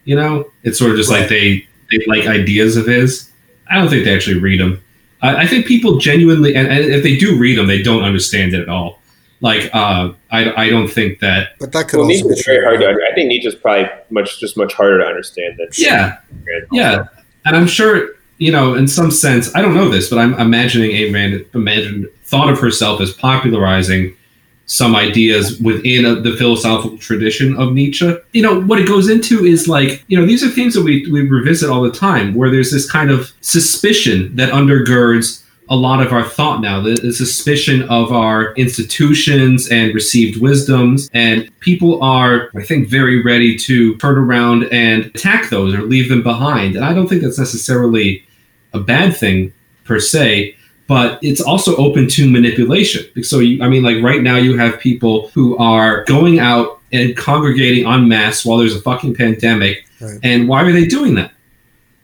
You 0.04 0.16
know, 0.16 0.50
it's 0.62 0.78
sort 0.78 0.92
of 0.92 0.96
just 0.96 1.11
like 1.11 1.28
they 1.28 1.66
they 1.90 2.04
like 2.06 2.26
ideas 2.26 2.76
of 2.76 2.87
his. 2.87 3.30
I 3.68 3.76
don't 3.76 3.88
think 3.88 4.04
they 4.04 4.14
actually 4.14 4.38
read 4.38 4.61
them. 4.61 4.82
I, 5.22 5.42
I 5.42 5.46
think 5.46 5.66
people 5.66 5.98
genuinely, 5.98 6.54
and, 6.54 6.68
and 6.68 6.85
if 6.85 7.02
they 7.02 7.16
do 7.16 7.37
read 7.37 7.59
them, 7.59 7.66
they 7.66 7.82
don't 7.82 8.04
understand 8.04 8.54
it 8.54 8.61
at 8.61 8.68
all. 8.68 9.00
Like, 9.40 9.68
uh, 9.74 10.12
I, 10.30 10.66
I 10.66 10.70
don't 10.70 10.88
think 10.88 11.18
that. 11.20 11.59
but 11.59 11.72
that 11.72 11.88
could 11.88 11.98
Well, 11.98 12.06
also 12.06 12.22
be 12.22 12.28
Nietzsche's 12.30 12.46
very 12.46 12.64
hard 12.64 12.80
to. 12.80 12.88
I 12.88 13.14
think 13.14 13.28
Nietzsche's 13.28 13.54
probably 13.54 13.88
much 14.11 14.38
just 14.40 14.56
much 14.56 14.72
harder 14.72 15.00
to 15.00 15.04
understand 15.04 15.59
than. 15.59 15.68
Yeah, 15.76 16.18
yeah, 16.70 17.06
and 17.44 17.56
I'm 17.56 17.66
sure 17.66 18.11
you 18.38 18.52
know, 18.52 18.74
in 18.74 18.87
some 18.87 19.11
sense, 19.11 19.54
I 19.54 19.62
don't 19.62 19.74
know 19.74 19.88
this, 19.88 20.11
but 20.11 20.18
I'm 20.18 20.35
imagining 20.35 20.90
Ayn 20.90 21.14
Rand 21.14 21.46
imagined 21.54 22.09
thought 22.24 22.50
of 22.50 22.59
herself 22.59 23.00
as 23.00 23.12
popularizing 23.12 24.15
some 24.66 24.96
ideas 24.96 25.59
within 25.61 26.05
a, 26.05 26.16
the 26.16 26.37
philosophical 26.37 26.98
tradition 26.98 27.57
of 27.57 27.72
Nietzsche. 27.72 28.16
You 28.33 28.42
know, 28.42 28.61
what 28.62 28.81
it 28.81 28.88
goes 28.88 29.09
into 29.09 29.44
is 29.44 29.68
like, 29.68 30.05
you 30.09 30.18
know, 30.18 30.26
these 30.26 30.42
are 30.42 30.48
things 30.48 30.74
that 30.74 30.83
we, 30.83 31.11
we 31.11 31.22
revisit 31.22 31.70
all 31.70 31.83
the 31.83 31.92
time, 31.92 32.35
where 32.35 32.50
there's 32.50 32.72
this 32.72 32.90
kind 32.90 33.11
of 33.11 33.33
suspicion 33.40 34.35
that 34.37 34.52
undergirds 34.52 35.44
a 35.68 35.76
lot 35.76 36.05
of 36.05 36.12
our 36.12 36.22
thought 36.22 36.61
now, 36.61 36.81
the, 36.81 36.94
the 36.94 37.12
suspicion 37.12 37.83
of 37.88 38.12
our 38.12 38.55
institutions 38.55 39.68
and 39.68 39.94
received 39.94 40.40
wisdoms. 40.40 41.11
And 41.12 41.50
people 41.61 42.02
are, 42.02 42.50
I 42.57 42.62
think, 42.62 42.88
very 42.88 43.22
ready 43.22 43.57
to 43.59 43.96
turn 43.96 44.16
around 44.16 44.64
and 44.72 45.07
attack 45.07 45.50
those 45.50 45.74
or 45.74 45.83
leave 45.83 46.09
them 46.09 46.22
behind. 46.22 46.76
And 46.76 46.85
I 46.85 46.92
don't 46.92 47.09
think 47.09 47.22
that's 47.22 47.38
necessarily 47.38 48.24
a 48.74 48.81
bad 48.81 49.16
thing 49.16 49.52
per 49.85 49.98
se 49.98 50.55
but 50.87 51.18
it's 51.22 51.40
also 51.40 51.77
open 51.77 52.09
to 52.09 52.31
manipulation. 52.31 53.05
So, 53.25 53.40
you, 53.40 53.62
I 53.62 53.68
mean, 53.68 53.83
like 53.83 54.03
right 54.03 54.22
now, 54.22 54.37
you 54.37 54.57
have 54.57 54.79
people 54.79 55.29
who 55.29 55.57
are 55.59 56.05
going 56.05 56.38
out 56.38 56.81
and 56.92 57.16
congregating 57.16 57.87
en 57.87 58.09
masse 58.09 58.44
while 58.44 58.59
there's 58.59 58.77
a 58.77 58.81
fucking 58.81 59.14
pandemic. 59.14 59.87
Right. 60.01 60.18
And 60.22 60.49
why 60.49 60.62
are 60.62 60.72
they 60.72 60.87
doing 60.87 61.14
that? 61.16 61.33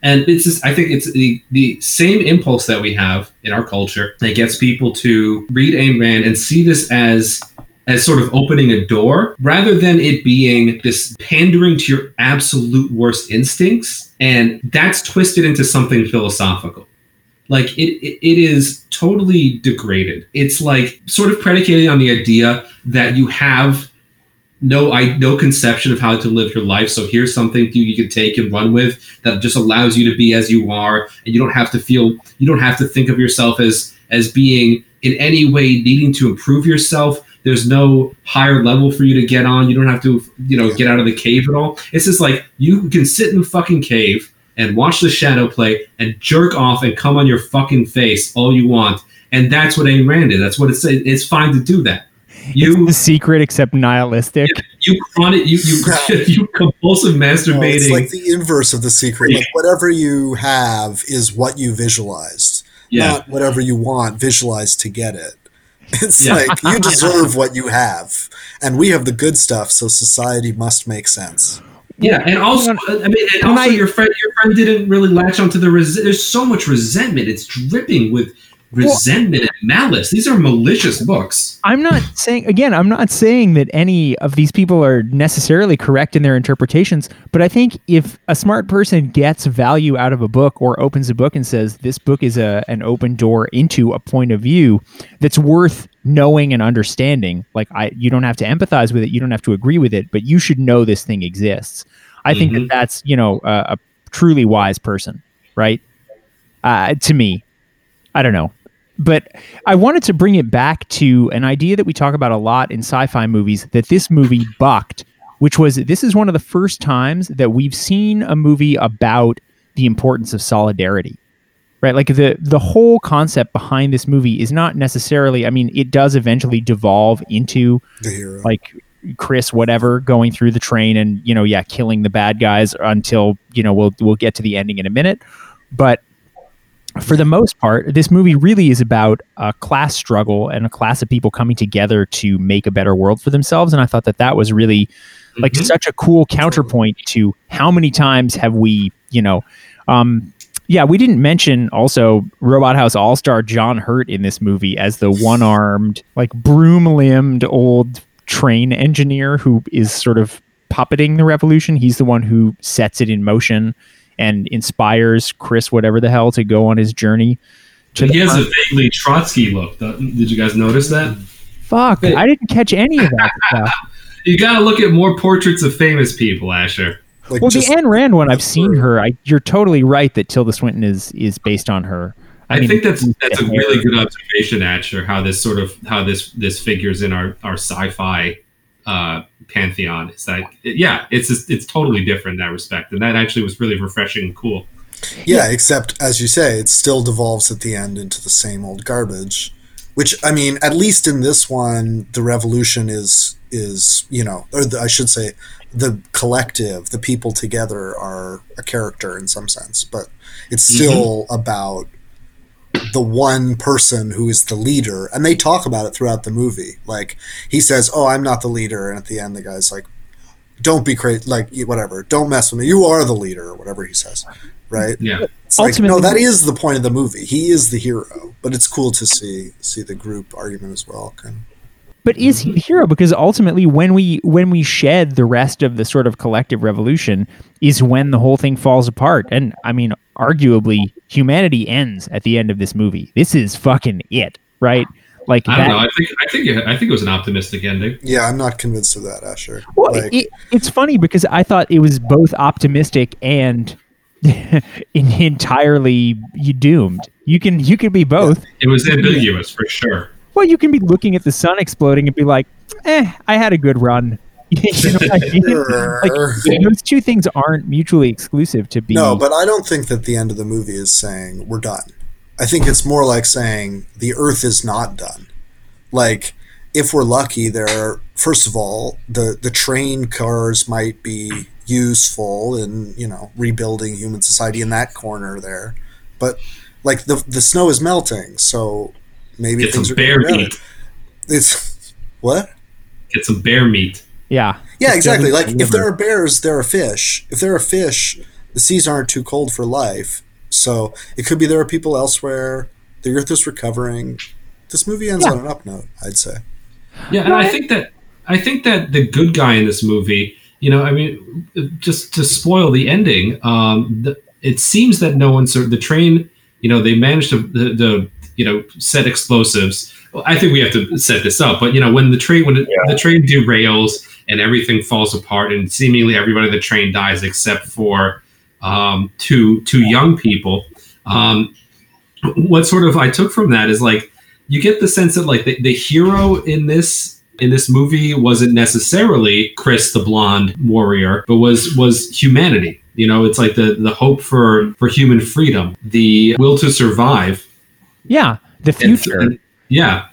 And 0.02 0.22
it's 0.28 0.44
just, 0.44 0.64
I 0.64 0.74
think 0.74 0.90
it's 0.90 1.12
the, 1.12 1.42
the 1.52 1.80
same 1.80 2.20
impulse 2.22 2.66
that 2.66 2.80
we 2.80 2.92
have 2.94 3.30
in 3.44 3.52
our 3.52 3.64
culture 3.64 4.16
that 4.18 4.34
gets 4.34 4.58
people 4.58 4.92
to 4.94 5.46
read 5.52 5.74
Ayn 5.74 6.00
Rand 6.00 6.24
and 6.24 6.36
see 6.36 6.62
this 6.62 6.90
as 6.90 7.40
as 7.88 8.04
sort 8.06 8.22
of 8.22 8.32
opening 8.32 8.70
a 8.70 8.86
door 8.86 9.34
rather 9.40 9.76
than 9.76 9.98
it 9.98 10.22
being 10.22 10.80
this 10.84 11.16
pandering 11.18 11.76
to 11.76 11.92
your 11.92 12.14
absolute 12.18 12.90
worst 12.92 13.30
instincts 13.30 14.14
and 14.20 14.60
that's 14.72 15.02
twisted 15.02 15.44
into 15.44 15.64
something 15.64 16.06
philosophical 16.06 16.86
like 17.48 17.76
it, 17.78 17.98
it, 18.04 18.18
it 18.26 18.38
is 18.38 18.86
totally 18.90 19.58
degraded 19.58 20.26
it's 20.32 20.60
like 20.60 21.00
sort 21.06 21.30
of 21.30 21.40
predicated 21.40 21.88
on 21.88 21.98
the 21.98 22.10
idea 22.10 22.66
that 22.84 23.16
you 23.16 23.26
have 23.26 23.90
no 24.62 24.92
I 24.92 25.16
no 25.18 25.36
conception 25.36 25.92
of 25.92 26.00
how 26.00 26.16
to 26.18 26.28
live 26.28 26.54
your 26.54 26.64
life. 26.64 26.88
So 26.88 27.06
here's 27.06 27.34
something 27.34 27.70
you, 27.72 27.82
you 27.82 27.96
can 27.96 28.08
take 28.08 28.38
and 28.38 28.50
run 28.50 28.72
with 28.72 29.20
that 29.22 29.42
just 29.42 29.56
allows 29.56 29.98
you 29.98 30.08
to 30.10 30.16
be 30.16 30.32
as 30.32 30.50
you 30.50 30.70
are, 30.70 31.08
and 31.26 31.34
you 31.34 31.40
don't 31.40 31.50
have 31.50 31.70
to 31.72 31.78
feel 31.78 32.16
you 32.38 32.46
don't 32.46 32.60
have 32.60 32.78
to 32.78 32.86
think 32.86 33.10
of 33.10 33.18
yourself 33.18 33.60
as 33.60 33.94
as 34.10 34.30
being 34.30 34.84
in 35.02 35.14
any 35.14 35.52
way 35.52 35.82
needing 35.82 36.12
to 36.14 36.30
improve 36.30 36.64
yourself. 36.64 37.26
There's 37.42 37.66
no 37.66 38.14
higher 38.24 38.64
level 38.64 38.92
for 38.92 39.02
you 39.02 39.20
to 39.20 39.26
get 39.26 39.46
on. 39.46 39.68
You 39.68 39.74
don't 39.74 39.88
have 39.88 40.02
to, 40.04 40.22
you 40.46 40.56
know, 40.56 40.72
get 40.74 40.86
out 40.86 41.00
of 41.00 41.06
the 41.06 41.14
cave 41.14 41.48
at 41.48 41.56
all. 41.56 41.76
It's 41.92 42.04
just 42.04 42.20
like 42.20 42.44
you 42.58 42.88
can 42.88 43.04
sit 43.04 43.30
in 43.30 43.40
the 43.40 43.46
fucking 43.46 43.82
cave 43.82 44.31
and 44.62 44.76
watch 44.76 45.00
the 45.00 45.10
shadow 45.10 45.48
play 45.48 45.86
and 45.98 46.18
jerk 46.20 46.54
off 46.54 46.82
and 46.82 46.96
come 46.96 47.16
on 47.16 47.26
your 47.26 47.38
fucking 47.38 47.86
face 47.86 48.34
all 48.36 48.54
you 48.54 48.68
want. 48.68 49.00
And 49.32 49.50
that's 49.50 49.76
what 49.76 49.86
Ayn 49.86 50.08
Rand 50.08 50.32
is. 50.32 50.40
That's 50.40 50.58
what 50.58 50.70
it's 50.70 50.84
it's 50.84 51.26
fine 51.26 51.52
to 51.54 51.60
do 51.62 51.82
that. 51.84 52.06
You 52.54 52.86
the 52.86 52.92
secret 52.92 53.40
except 53.40 53.72
nihilistic. 53.72 54.50
you 54.80 55.00
chronic 55.14 55.46
you 55.46 55.58
you 55.64 55.84
you 56.26 56.46
compulsive 56.48 57.14
No, 57.16 57.26
masturbating. 57.26 57.74
it's 57.76 57.90
like 57.90 58.08
the 58.10 58.32
inverse 58.32 58.72
of 58.74 58.82
the 58.82 58.90
secret. 58.90 59.32
Like 59.34 59.46
whatever 59.52 59.88
you 59.88 60.34
have 60.34 61.02
is 61.06 61.32
what 61.32 61.56
you 61.58 61.74
visualized, 61.74 62.66
yeah. 62.90 63.06
not 63.08 63.28
whatever 63.28 63.60
you 63.60 63.76
want 63.76 64.18
visualized 64.20 64.80
to 64.80 64.88
get 64.88 65.14
it. 65.14 65.34
It's 66.02 66.24
Yeah. 66.26 66.34
like 66.34 66.62
you 66.62 66.80
deserve 66.80 67.36
what 67.36 67.54
you 67.54 67.68
have, 67.68 68.28
and 68.62 68.76
we 68.78 68.88
have 68.90 69.04
the 69.04 69.12
good 69.12 69.36
stuff, 69.38 69.70
so 69.70 69.88
society 69.88 70.50
must 70.52 70.88
make 70.88 71.06
sense. 71.06 71.60
Yeah, 71.98 72.22
and 72.26 72.38
also, 72.38 72.74
I 72.88 73.08
mean, 73.08 73.26
and 73.34 73.44
also, 73.50 73.62
I- 73.62 73.66
your 73.66 73.86
friend, 73.86 74.10
your 74.22 74.32
friend 74.34 74.56
didn't 74.56 74.88
really 74.88 75.08
latch 75.08 75.38
onto 75.40 75.58
the. 75.58 75.70
Res- 75.70 75.94
There's 76.02 76.24
so 76.24 76.44
much 76.44 76.66
resentment; 76.66 77.28
it's 77.28 77.46
dripping 77.46 78.12
with 78.12 78.32
resentment 78.72 79.42
and 79.42 79.50
malice. 79.62 80.10
These 80.10 80.26
are 80.26 80.38
malicious 80.38 81.02
books. 81.02 81.60
I'm 81.64 81.82
not 81.82 82.02
saying 82.14 82.46
again, 82.46 82.72
I'm 82.74 82.88
not 82.88 83.10
saying 83.10 83.54
that 83.54 83.68
any 83.72 84.16
of 84.18 84.34
these 84.34 84.50
people 84.50 84.84
are 84.84 85.02
necessarily 85.04 85.76
correct 85.76 86.16
in 86.16 86.22
their 86.22 86.36
interpretations, 86.36 87.08
but 87.32 87.42
I 87.42 87.48
think 87.48 87.78
if 87.86 88.18
a 88.28 88.34
smart 88.34 88.68
person 88.68 89.08
gets 89.10 89.46
value 89.46 89.96
out 89.96 90.12
of 90.12 90.22
a 90.22 90.28
book 90.28 90.60
or 90.60 90.78
opens 90.80 91.10
a 91.10 91.14
book 91.14 91.36
and 91.36 91.46
says 91.46 91.76
this 91.78 91.98
book 91.98 92.22
is 92.22 92.36
a 92.38 92.64
an 92.68 92.82
open 92.82 93.14
door 93.14 93.46
into 93.48 93.92
a 93.92 93.98
point 94.00 94.32
of 94.32 94.40
view 94.40 94.80
that's 95.20 95.38
worth 95.38 95.86
knowing 96.04 96.52
and 96.52 96.62
understanding, 96.62 97.44
like 97.54 97.68
I 97.72 97.92
you 97.96 98.10
don't 98.10 98.22
have 98.24 98.36
to 98.38 98.44
empathize 98.44 98.92
with 98.92 99.02
it, 99.02 99.10
you 99.10 99.20
don't 99.20 99.30
have 99.30 99.42
to 99.42 99.52
agree 99.52 99.78
with 99.78 99.94
it, 99.94 100.10
but 100.10 100.22
you 100.24 100.38
should 100.38 100.58
know 100.58 100.84
this 100.84 101.04
thing 101.04 101.22
exists. 101.22 101.84
I 102.24 102.34
think 102.34 102.52
that 102.52 102.60
Mhm. 102.62 102.68
that's, 102.68 103.02
you 103.04 103.16
know, 103.16 103.40
a, 103.44 103.74
a 103.74 103.78
truly 104.10 104.44
wise 104.44 104.78
person, 104.78 105.22
right? 105.56 105.80
Uh, 106.62 106.94
to 106.94 107.14
me, 107.14 107.42
I 108.14 108.22
don't 108.22 108.32
know. 108.32 108.52
But 109.02 109.32
I 109.66 109.74
wanted 109.74 110.02
to 110.04 110.14
bring 110.14 110.36
it 110.36 110.50
back 110.50 110.88
to 110.90 111.30
an 111.32 111.44
idea 111.44 111.76
that 111.76 111.84
we 111.86 111.92
talk 111.92 112.14
about 112.14 112.32
a 112.32 112.36
lot 112.36 112.70
in 112.70 112.80
sci 112.80 113.06
fi 113.06 113.26
movies 113.26 113.66
that 113.72 113.88
this 113.88 114.10
movie 114.10 114.44
bucked, 114.58 115.04
which 115.38 115.58
was 115.58 115.76
this 115.76 116.04
is 116.04 116.14
one 116.14 116.28
of 116.28 116.32
the 116.34 116.38
first 116.38 116.80
times 116.80 117.28
that 117.28 117.50
we've 117.50 117.74
seen 117.74 118.22
a 118.22 118.36
movie 118.36 118.76
about 118.76 119.40
the 119.74 119.86
importance 119.86 120.32
of 120.32 120.40
solidarity. 120.40 121.18
Right? 121.80 121.96
Like 121.96 122.06
the 122.06 122.36
the 122.38 122.60
whole 122.60 123.00
concept 123.00 123.52
behind 123.52 123.92
this 123.92 124.06
movie 124.06 124.40
is 124.40 124.52
not 124.52 124.76
necessarily 124.76 125.46
I 125.46 125.50
mean, 125.50 125.70
it 125.74 125.90
does 125.90 126.14
eventually 126.14 126.60
devolve 126.60 127.24
into 127.28 127.80
The 128.02 128.10
hero. 128.10 128.42
like 128.42 128.72
Chris 129.16 129.52
whatever 129.52 129.98
going 129.98 130.30
through 130.30 130.52
the 130.52 130.60
train 130.60 130.96
and 130.96 131.20
you 131.24 131.34
know 131.34 131.42
yeah 131.42 131.64
killing 131.64 132.02
the 132.02 132.10
bad 132.10 132.38
guys 132.38 132.76
until 132.78 133.36
you 133.52 133.64
know 133.64 133.74
we'll 133.74 133.90
we'll 134.00 134.14
get 134.14 134.34
to 134.36 134.42
the 134.42 134.56
ending 134.56 134.78
in 134.78 134.86
a 134.86 134.90
minute 134.90 135.20
but 135.72 136.04
for 137.00 137.16
the 137.16 137.24
most 137.24 137.58
part 137.58 137.94
this 137.94 138.10
movie 138.10 138.34
really 138.34 138.70
is 138.70 138.80
about 138.80 139.20
a 139.38 139.52
class 139.54 139.94
struggle 139.96 140.48
and 140.48 140.66
a 140.66 140.68
class 140.68 141.00
of 141.02 141.08
people 141.08 141.30
coming 141.30 141.56
together 141.56 142.04
to 142.06 142.38
make 142.38 142.66
a 142.66 142.70
better 142.70 142.94
world 142.94 143.20
for 143.22 143.30
themselves 143.30 143.72
and 143.72 143.80
I 143.80 143.86
thought 143.86 144.04
that 144.04 144.18
that 144.18 144.36
was 144.36 144.52
really 144.52 144.88
like 145.38 145.52
Mhm. 145.52 145.64
such 145.64 145.86
a 145.86 145.92
cool 145.94 146.26
counterpoint 146.26 146.98
to 147.06 147.34
how 147.48 147.70
many 147.70 147.90
times 147.90 148.34
have 148.34 148.54
we 148.54 148.92
you 149.10 149.22
know 149.22 149.42
um 149.88 150.32
yeah 150.68 150.84
we 150.84 150.98
didn't 150.98 151.20
mention 151.22 151.68
also 151.70 152.24
robot 152.40 152.76
house 152.76 152.94
all-star 152.94 153.42
john 153.42 153.78
hurt 153.78 154.08
in 154.10 154.22
this 154.22 154.40
movie 154.40 154.76
as 154.76 154.98
the 154.98 155.10
one-armed 155.10 156.02
like 156.16 156.32
broom-limbed 156.34 157.44
old 157.44 158.00
train 158.26 158.72
engineer 158.72 159.38
who 159.38 159.62
is 159.72 159.90
sort 159.92 160.18
of 160.18 160.40
puppeting 160.70 161.18
the 161.18 161.24
revolution. 161.24 161.76
He's 161.76 161.98
the 161.98 162.04
one 162.06 162.22
who 162.22 162.56
sets 162.62 163.02
it 163.02 163.10
in 163.10 163.24
motion 163.24 163.74
and 164.18 164.46
inspires 164.48 165.32
chris 165.32 165.70
whatever 165.72 166.00
the 166.00 166.10
hell 166.10 166.32
to 166.32 166.44
go 166.44 166.66
on 166.66 166.76
his 166.76 166.92
journey 166.92 167.38
to 167.94 168.06
he 168.06 168.18
has 168.18 168.30
front. 168.30 168.46
a 168.46 168.50
vaguely 168.68 168.88
Trotsky 168.90 169.50
look. 169.50 169.78
Did 169.78 170.30
you 170.30 170.36
guys 170.36 170.56
notice 170.56 170.88
that? 170.88 171.16
fuck 171.62 172.04
i 172.04 172.26
didn't 172.26 172.48
catch 172.48 172.72
any 172.74 172.98
of 172.98 173.10
that 173.10 173.30
stuff 173.48 173.72
You 174.24 174.38
got 174.38 174.58
to 174.58 174.64
look 174.64 174.80
at 174.80 174.92
more 174.92 175.16
portraits 175.16 175.62
of 175.62 175.74
famous 175.74 176.14
people, 176.16 176.52
Asher. 176.52 177.00
like 177.28 177.42
well, 177.42 177.50
just, 177.50 177.68
the 177.68 177.74
Anne 177.76 177.88
Rand 177.88 178.14
one, 178.14 178.30
I've 178.30 178.42
seen 178.42 178.74
her. 178.76 179.00
I, 179.00 179.16
you're 179.24 179.40
totally 179.40 179.82
right 179.82 180.12
that 180.14 180.28
Tilda 180.28 180.52
Swinton 180.52 180.84
is 180.84 181.10
is 181.12 181.38
based 181.38 181.68
on 181.68 181.84
her. 181.84 182.14
I, 182.48 182.60
mean, 182.60 182.68
think 182.68 182.82
that's 182.84 183.04
that's 183.20 183.40
a 183.40 183.46
really 183.46 183.82
good 183.82 183.98
observation, 183.98 184.62
Asher. 184.62 185.04
How 185.04 185.22
this 185.22 185.42
sort 185.42 185.58
of 185.58 185.74
how 185.86 186.04
this 186.04 186.30
this 186.32 186.60
figures 186.62 187.02
in 187.02 187.12
our 187.12 187.36
our 187.42 187.54
sci-fi 187.54 188.38
uh, 188.86 189.22
pantheon. 189.52 190.10
Is 190.10 190.24
that 190.24 190.42
yeah, 190.62 191.06
it's 191.10 191.28
just, 191.28 191.50
it's 191.50 191.66
totally 191.66 192.04
different 192.04 192.40
in 192.40 192.46
that 192.46 192.52
respect, 192.52 192.92
and 192.92 193.02
that 193.02 193.16
actually 193.16 193.42
was 193.42 193.60
really 193.60 193.80
refreshing 193.80 194.24
and 194.24 194.36
cool. 194.36 194.66
yeah, 195.24 195.50
except 195.50 196.00
as 196.00 196.20
you 196.20 196.28
say, 196.28 196.58
it 196.58 196.68
still 196.68 197.02
devolves 197.02 197.50
at 197.50 197.60
the 197.60 197.74
end 197.74 197.98
into 197.98 198.22
the 198.22 198.30
same 198.30 198.64
old 198.64 198.84
garbage. 198.84 199.54
Which 199.94 200.14
I 200.24 200.32
mean, 200.32 200.58
at 200.62 200.74
least 200.74 201.06
in 201.06 201.20
this 201.20 201.50
one, 201.50 202.06
the 202.12 202.22
revolution 202.22 202.88
is 202.88 203.36
is 203.50 204.06
you 204.08 204.24
know, 204.24 204.46
or 204.52 204.64
the, 204.64 204.78
I 204.78 204.86
should 204.86 205.10
say, 205.10 205.32
the 205.72 206.00
collective, 206.12 206.90
the 206.90 206.98
people 206.98 207.32
together 207.32 207.96
are 207.96 208.42
a 208.56 208.62
character 208.62 209.18
in 209.18 209.28
some 209.28 209.48
sense, 209.48 209.84
but 209.84 210.08
it's 210.50 210.70
mm-hmm. 210.70 210.84
still 210.84 211.26
about 211.30 211.88
the 212.92 213.00
one 213.00 213.56
person 213.56 214.12
who 214.12 214.28
is 214.28 214.44
the 214.44 214.54
leader, 214.54 215.06
and 215.12 215.24
they 215.24 215.34
talk 215.34 215.66
about 215.66 215.86
it 215.86 215.94
throughout 215.94 216.22
the 216.22 216.30
movie. 216.30 216.78
Like 216.86 217.16
he 217.48 217.60
says, 217.60 217.90
"Oh, 217.94 218.06
I'm 218.06 218.22
not 218.22 218.40
the 218.40 218.48
leader," 218.48 218.88
and 218.88 218.98
at 218.98 219.06
the 219.06 219.20
end, 219.20 219.36
the 219.36 219.42
guy's 219.42 219.70
like, 219.70 219.86
"Don't 220.60 220.84
be 220.84 220.94
crazy, 220.94 221.28
like 221.28 221.48
whatever, 221.66 222.02
don't 222.02 222.28
mess 222.28 222.50
with 222.52 222.60
me. 222.60 222.66
You 222.66 222.84
are 222.84 223.04
the 223.04 223.14
leader," 223.14 223.48
or 223.48 223.54
whatever 223.54 223.84
he 223.84 223.94
says, 223.94 224.24
right? 224.68 224.96
Yeah, 225.00 225.26
It's 225.46 225.58
like, 225.58 225.78
no, 225.78 226.00
that 226.00 226.16
is 226.16 226.46
the 226.46 226.54
point 226.54 226.76
of 226.76 226.82
the 226.82 226.90
movie. 226.90 227.24
He 227.24 227.50
is 227.50 227.70
the 227.70 227.78
hero, 227.78 228.34
but 228.42 228.54
it's 228.54 228.66
cool 228.66 228.90
to 228.92 229.06
see 229.06 229.52
see 229.60 229.82
the 229.82 229.94
group 229.94 230.34
argument 230.36 230.72
as 230.72 230.86
well. 230.86 231.12
Kind 231.16 231.36
of. 231.36 231.51
But 232.04 232.16
is 232.18 232.40
he 232.40 232.50
mm-hmm. 232.50 232.54
the 232.54 232.60
hero? 232.60 232.86
Because 232.86 233.12
ultimately, 233.12 233.66
when 233.66 233.94
we 233.94 234.20
when 234.24 234.50
we 234.50 234.62
shed 234.62 235.16
the 235.16 235.24
rest 235.24 235.62
of 235.62 235.76
the 235.76 235.84
sort 235.84 236.06
of 236.06 236.18
collective 236.18 236.62
revolution, 236.62 237.28
is 237.60 237.82
when 237.82 238.10
the 238.10 238.18
whole 238.18 238.36
thing 238.36 238.56
falls 238.56 238.88
apart. 238.88 239.26
And 239.30 239.54
I 239.64 239.72
mean, 239.72 239.92
arguably, 240.16 240.92
humanity 241.08 241.68
ends 241.68 242.08
at 242.08 242.22
the 242.22 242.38
end 242.38 242.50
of 242.50 242.58
this 242.58 242.74
movie. 242.74 243.12
This 243.14 243.34
is 243.34 243.54
fucking 243.56 244.02
it, 244.10 244.38
right? 244.60 244.86
Like 245.28 245.48
I 245.48 245.56
don't 245.58 245.68
know. 245.68 245.78
I 245.78 245.88
think 245.96 246.08
I 246.20 246.26
think 246.30 246.46
it, 246.48 246.66
I 246.66 246.76
think 246.76 246.88
it 246.88 246.92
was 246.92 247.02
an 247.02 247.08
optimistic 247.08 247.64
ending. 247.64 247.98
Yeah, 248.02 248.28
I'm 248.28 248.36
not 248.36 248.58
convinced 248.58 248.96
of 248.96 249.02
that, 249.04 249.22
Asher. 249.22 249.62
Well, 249.76 249.92
like, 249.92 250.12
it, 250.12 250.28
it's 250.50 250.68
funny 250.68 250.98
because 250.98 251.24
I 251.26 251.42
thought 251.42 251.70
it 251.70 251.78
was 251.78 251.98
both 251.98 252.34
optimistic 252.34 253.16
and 253.22 253.76
entirely 254.94 256.14
doomed. 256.58 257.00
You 257.24 257.38
can 257.38 257.60
you 257.60 257.76
can 257.76 257.92
be 257.92 258.04
both. 258.04 258.44
It 258.60 258.68
was 258.68 258.88
ambiguous 258.88 259.50
for 259.50 259.66
sure. 259.68 260.10
Well, 260.34 260.46
you 260.46 260.56
can 260.58 260.70
be 260.70 260.78
looking 260.78 261.14
at 261.14 261.24
the 261.24 261.32
sun 261.32 261.58
exploding 261.58 262.06
and 262.06 262.14
be 262.14 262.24
like, 262.24 262.46
"Eh, 262.84 263.12
I 263.28 263.36
had 263.36 263.52
a 263.52 263.58
good 263.58 263.80
run." 263.80 264.18
you 264.50 264.92
know 264.92 264.98
I 265.10 265.18
mean? 265.18 265.42
Like, 266.44 266.62
those 266.62 266.82
two 266.82 267.00
things 267.00 267.26
aren't 267.34 267.68
mutually 267.68 268.10
exclusive 268.10 268.68
to 268.70 268.82
be. 268.82 268.94
no, 268.94 269.16
but 269.16 269.32
I 269.32 269.46
don't 269.46 269.66
think 269.66 269.88
that 269.88 270.04
the 270.04 270.16
end 270.16 270.30
of 270.30 270.36
the 270.36 270.44
movie 270.44 270.74
is 270.74 270.92
saying 270.92 271.48
we're 271.48 271.58
done. 271.58 271.90
I 272.38 272.44
think 272.44 272.66
it's 272.66 272.84
more 272.84 273.04
like 273.04 273.24
saying 273.24 273.86
the 273.96 274.14
Earth 274.14 274.44
is 274.44 274.64
not 274.64 274.96
done. 274.96 275.28
Like, 275.90 276.34
if 276.74 276.92
we're 276.92 277.04
lucky, 277.04 277.48
there 277.48 277.68
are 277.68 278.00
first 278.14 278.46
of 278.46 278.54
all 278.56 278.98
the 279.08 279.38
the 279.40 279.50
train 279.50 280.06
cars 280.06 280.68
might 280.68 281.02
be 281.02 281.48
useful 281.66 282.56
in 282.56 282.94
you 282.96 283.08
know 283.08 283.30
rebuilding 283.36 283.96
human 283.96 284.22
society 284.22 284.60
in 284.60 284.70
that 284.70 284.94
corner 284.94 285.40
there, 285.40 285.74
but 286.18 286.38
like 286.84 287.04
the 287.04 287.22
the 287.26 287.40
snow 287.40 287.68
is 287.68 287.80
melting, 287.80 288.38
so 288.38 288.92
maybe 289.42 289.64
Get 289.64 289.74
things 289.74 289.88
some 289.88 289.96
bear 289.96 290.22
better. 290.22 290.36
meat. 290.36 290.60
It's 291.28 291.92
what? 292.20 292.50
Get 293.12 293.24
some 293.26 293.40
bear 293.42 293.66
meat. 293.66 294.04
yeah, 294.28 294.58
Yeah, 294.80 294.88
Just 294.88 294.96
exactly. 294.98 295.30
doesn't 295.30 295.48
Like 295.58 295.60
if 295.60 295.68
there 295.70 295.86
are 295.86 295.92
bears, 295.92 296.40
there 296.40 296.58
are 296.58 296.62
fish. 296.62 297.26
If 297.30 297.40
there 297.40 297.54
are 297.54 297.58
fish, 297.58 298.18
the 298.54 298.60
seas 298.60 298.88
aren't 298.88 299.08
too 299.08 299.22
cold 299.22 299.52
for 299.52 299.64
life. 299.66 300.22
So 300.48 300.94
it 301.16 301.26
could 301.26 301.38
be 301.38 301.46
there 301.46 301.60
are 301.60 301.64
people 301.66 301.96
elsewhere. 301.96 302.68
The 303.02 303.10
Earth 303.14 303.30
is 303.30 303.46
recovering. 303.46 304.18
This 304.70 304.86
movie 304.86 305.10
ends 305.10 305.24
Yeah. 305.26 305.32
on 305.32 305.38
an 305.40 305.46
up 305.46 305.66
note, 305.66 305.86
I'd 306.04 306.16
say. 306.16 306.36
Yeah, 307.10 307.22
and 307.24 307.34
I 307.34 307.48
think 307.48 307.68
that 307.70 307.90
I 308.28 308.38
think 308.38 308.62
that 308.64 308.92
the 308.92 309.06
good 309.06 309.34
guy 309.34 309.54
in 309.54 309.66
this 309.66 309.82
movie, 309.82 310.36
you 310.60 310.70
know, 310.70 310.82
I 310.84 310.92
mean, 310.92 311.48
just 311.80 312.14
to 312.14 312.24
spoil 312.24 312.70
the 312.70 312.88
ending, 312.88 313.38
um, 313.42 314.02
the, 314.02 314.16
it 314.42 314.60
seems 314.60 315.00
that 315.00 315.16
no 315.16 315.32
one 315.32 315.46
sort 315.46 315.64
of 315.64 315.70
the 315.70 315.76
train, 315.78 316.30
you 316.60 316.68
know, 316.68 316.80
they 316.82 316.94
managed 316.94 317.30
to 317.30 317.38
the, 317.42 317.74
the 317.74 318.10
you 318.36 318.44
know 318.44 318.64
set 318.78 319.06
explosives. 319.06 319.92
Well, 320.12 320.24
I 320.26 320.38
think 320.38 320.52
we 320.52 320.60
have 320.60 320.72
to 320.72 320.98
set 320.98 321.22
this 321.22 321.40
up, 321.40 321.60
but 321.60 321.74
you 321.74 321.80
know, 321.80 321.92
when 321.92 322.10
the 322.10 322.18
train 322.18 322.44
when 322.44 322.54
the 322.54 322.98
train 322.98 323.26
derails 323.26 324.08
and 324.28 324.40
everything 324.40 324.82
falls 324.82 325.14
apart, 325.14 325.52
and 325.52 325.70
seemingly 325.70 326.16
everybody 326.16 326.46
in 326.46 326.52
the 326.52 326.60
train 326.60 326.92
dies 326.92 327.22
except 327.22 327.66
for 327.66 328.22
um, 328.62 329.10
two 329.18 329.62
two 329.62 329.82
young 329.82 330.16
people. 330.16 330.64
Um, 331.06 331.54
what 332.36 332.66
sort 332.66 332.84
of 332.84 332.96
I 332.96 333.10
took 333.10 333.32
from 333.32 333.50
that 333.50 333.68
is 333.68 333.82
like 333.82 334.12
you 334.48 334.62
get 334.62 334.80
the 334.80 334.88
sense 334.88 335.14
that 335.16 335.26
like 335.26 335.44
the, 335.44 335.60
the 335.62 335.74
hero 335.74 336.42
in 336.44 336.66
this 336.66 337.20
in 337.40 337.50
this 337.50 337.68
movie 337.68 338.14
wasn't 338.14 338.52
necessarily 338.52 339.52
Chris 339.56 339.92
the 339.92 340.00
blonde 340.00 340.54
warrior, 340.62 341.24
but 341.26 341.36
was 341.36 341.74
was 341.76 342.10
humanity. 342.10 342.82
You 342.94 343.06
know, 343.06 343.24
it's 343.24 343.38
like 343.38 343.54
the 343.54 343.74
the 343.74 343.94
hope 343.94 344.20
for 344.20 344.72
for 344.74 344.88
human 344.88 345.20
freedom, 345.20 345.76
the 345.82 346.36
will 346.38 346.58
to 346.58 346.70
survive. 346.70 347.46
Yeah, 348.04 348.38
the 348.60 348.72
future. 348.72 349.20
and- 349.20 349.38
yeah. 349.68 350.06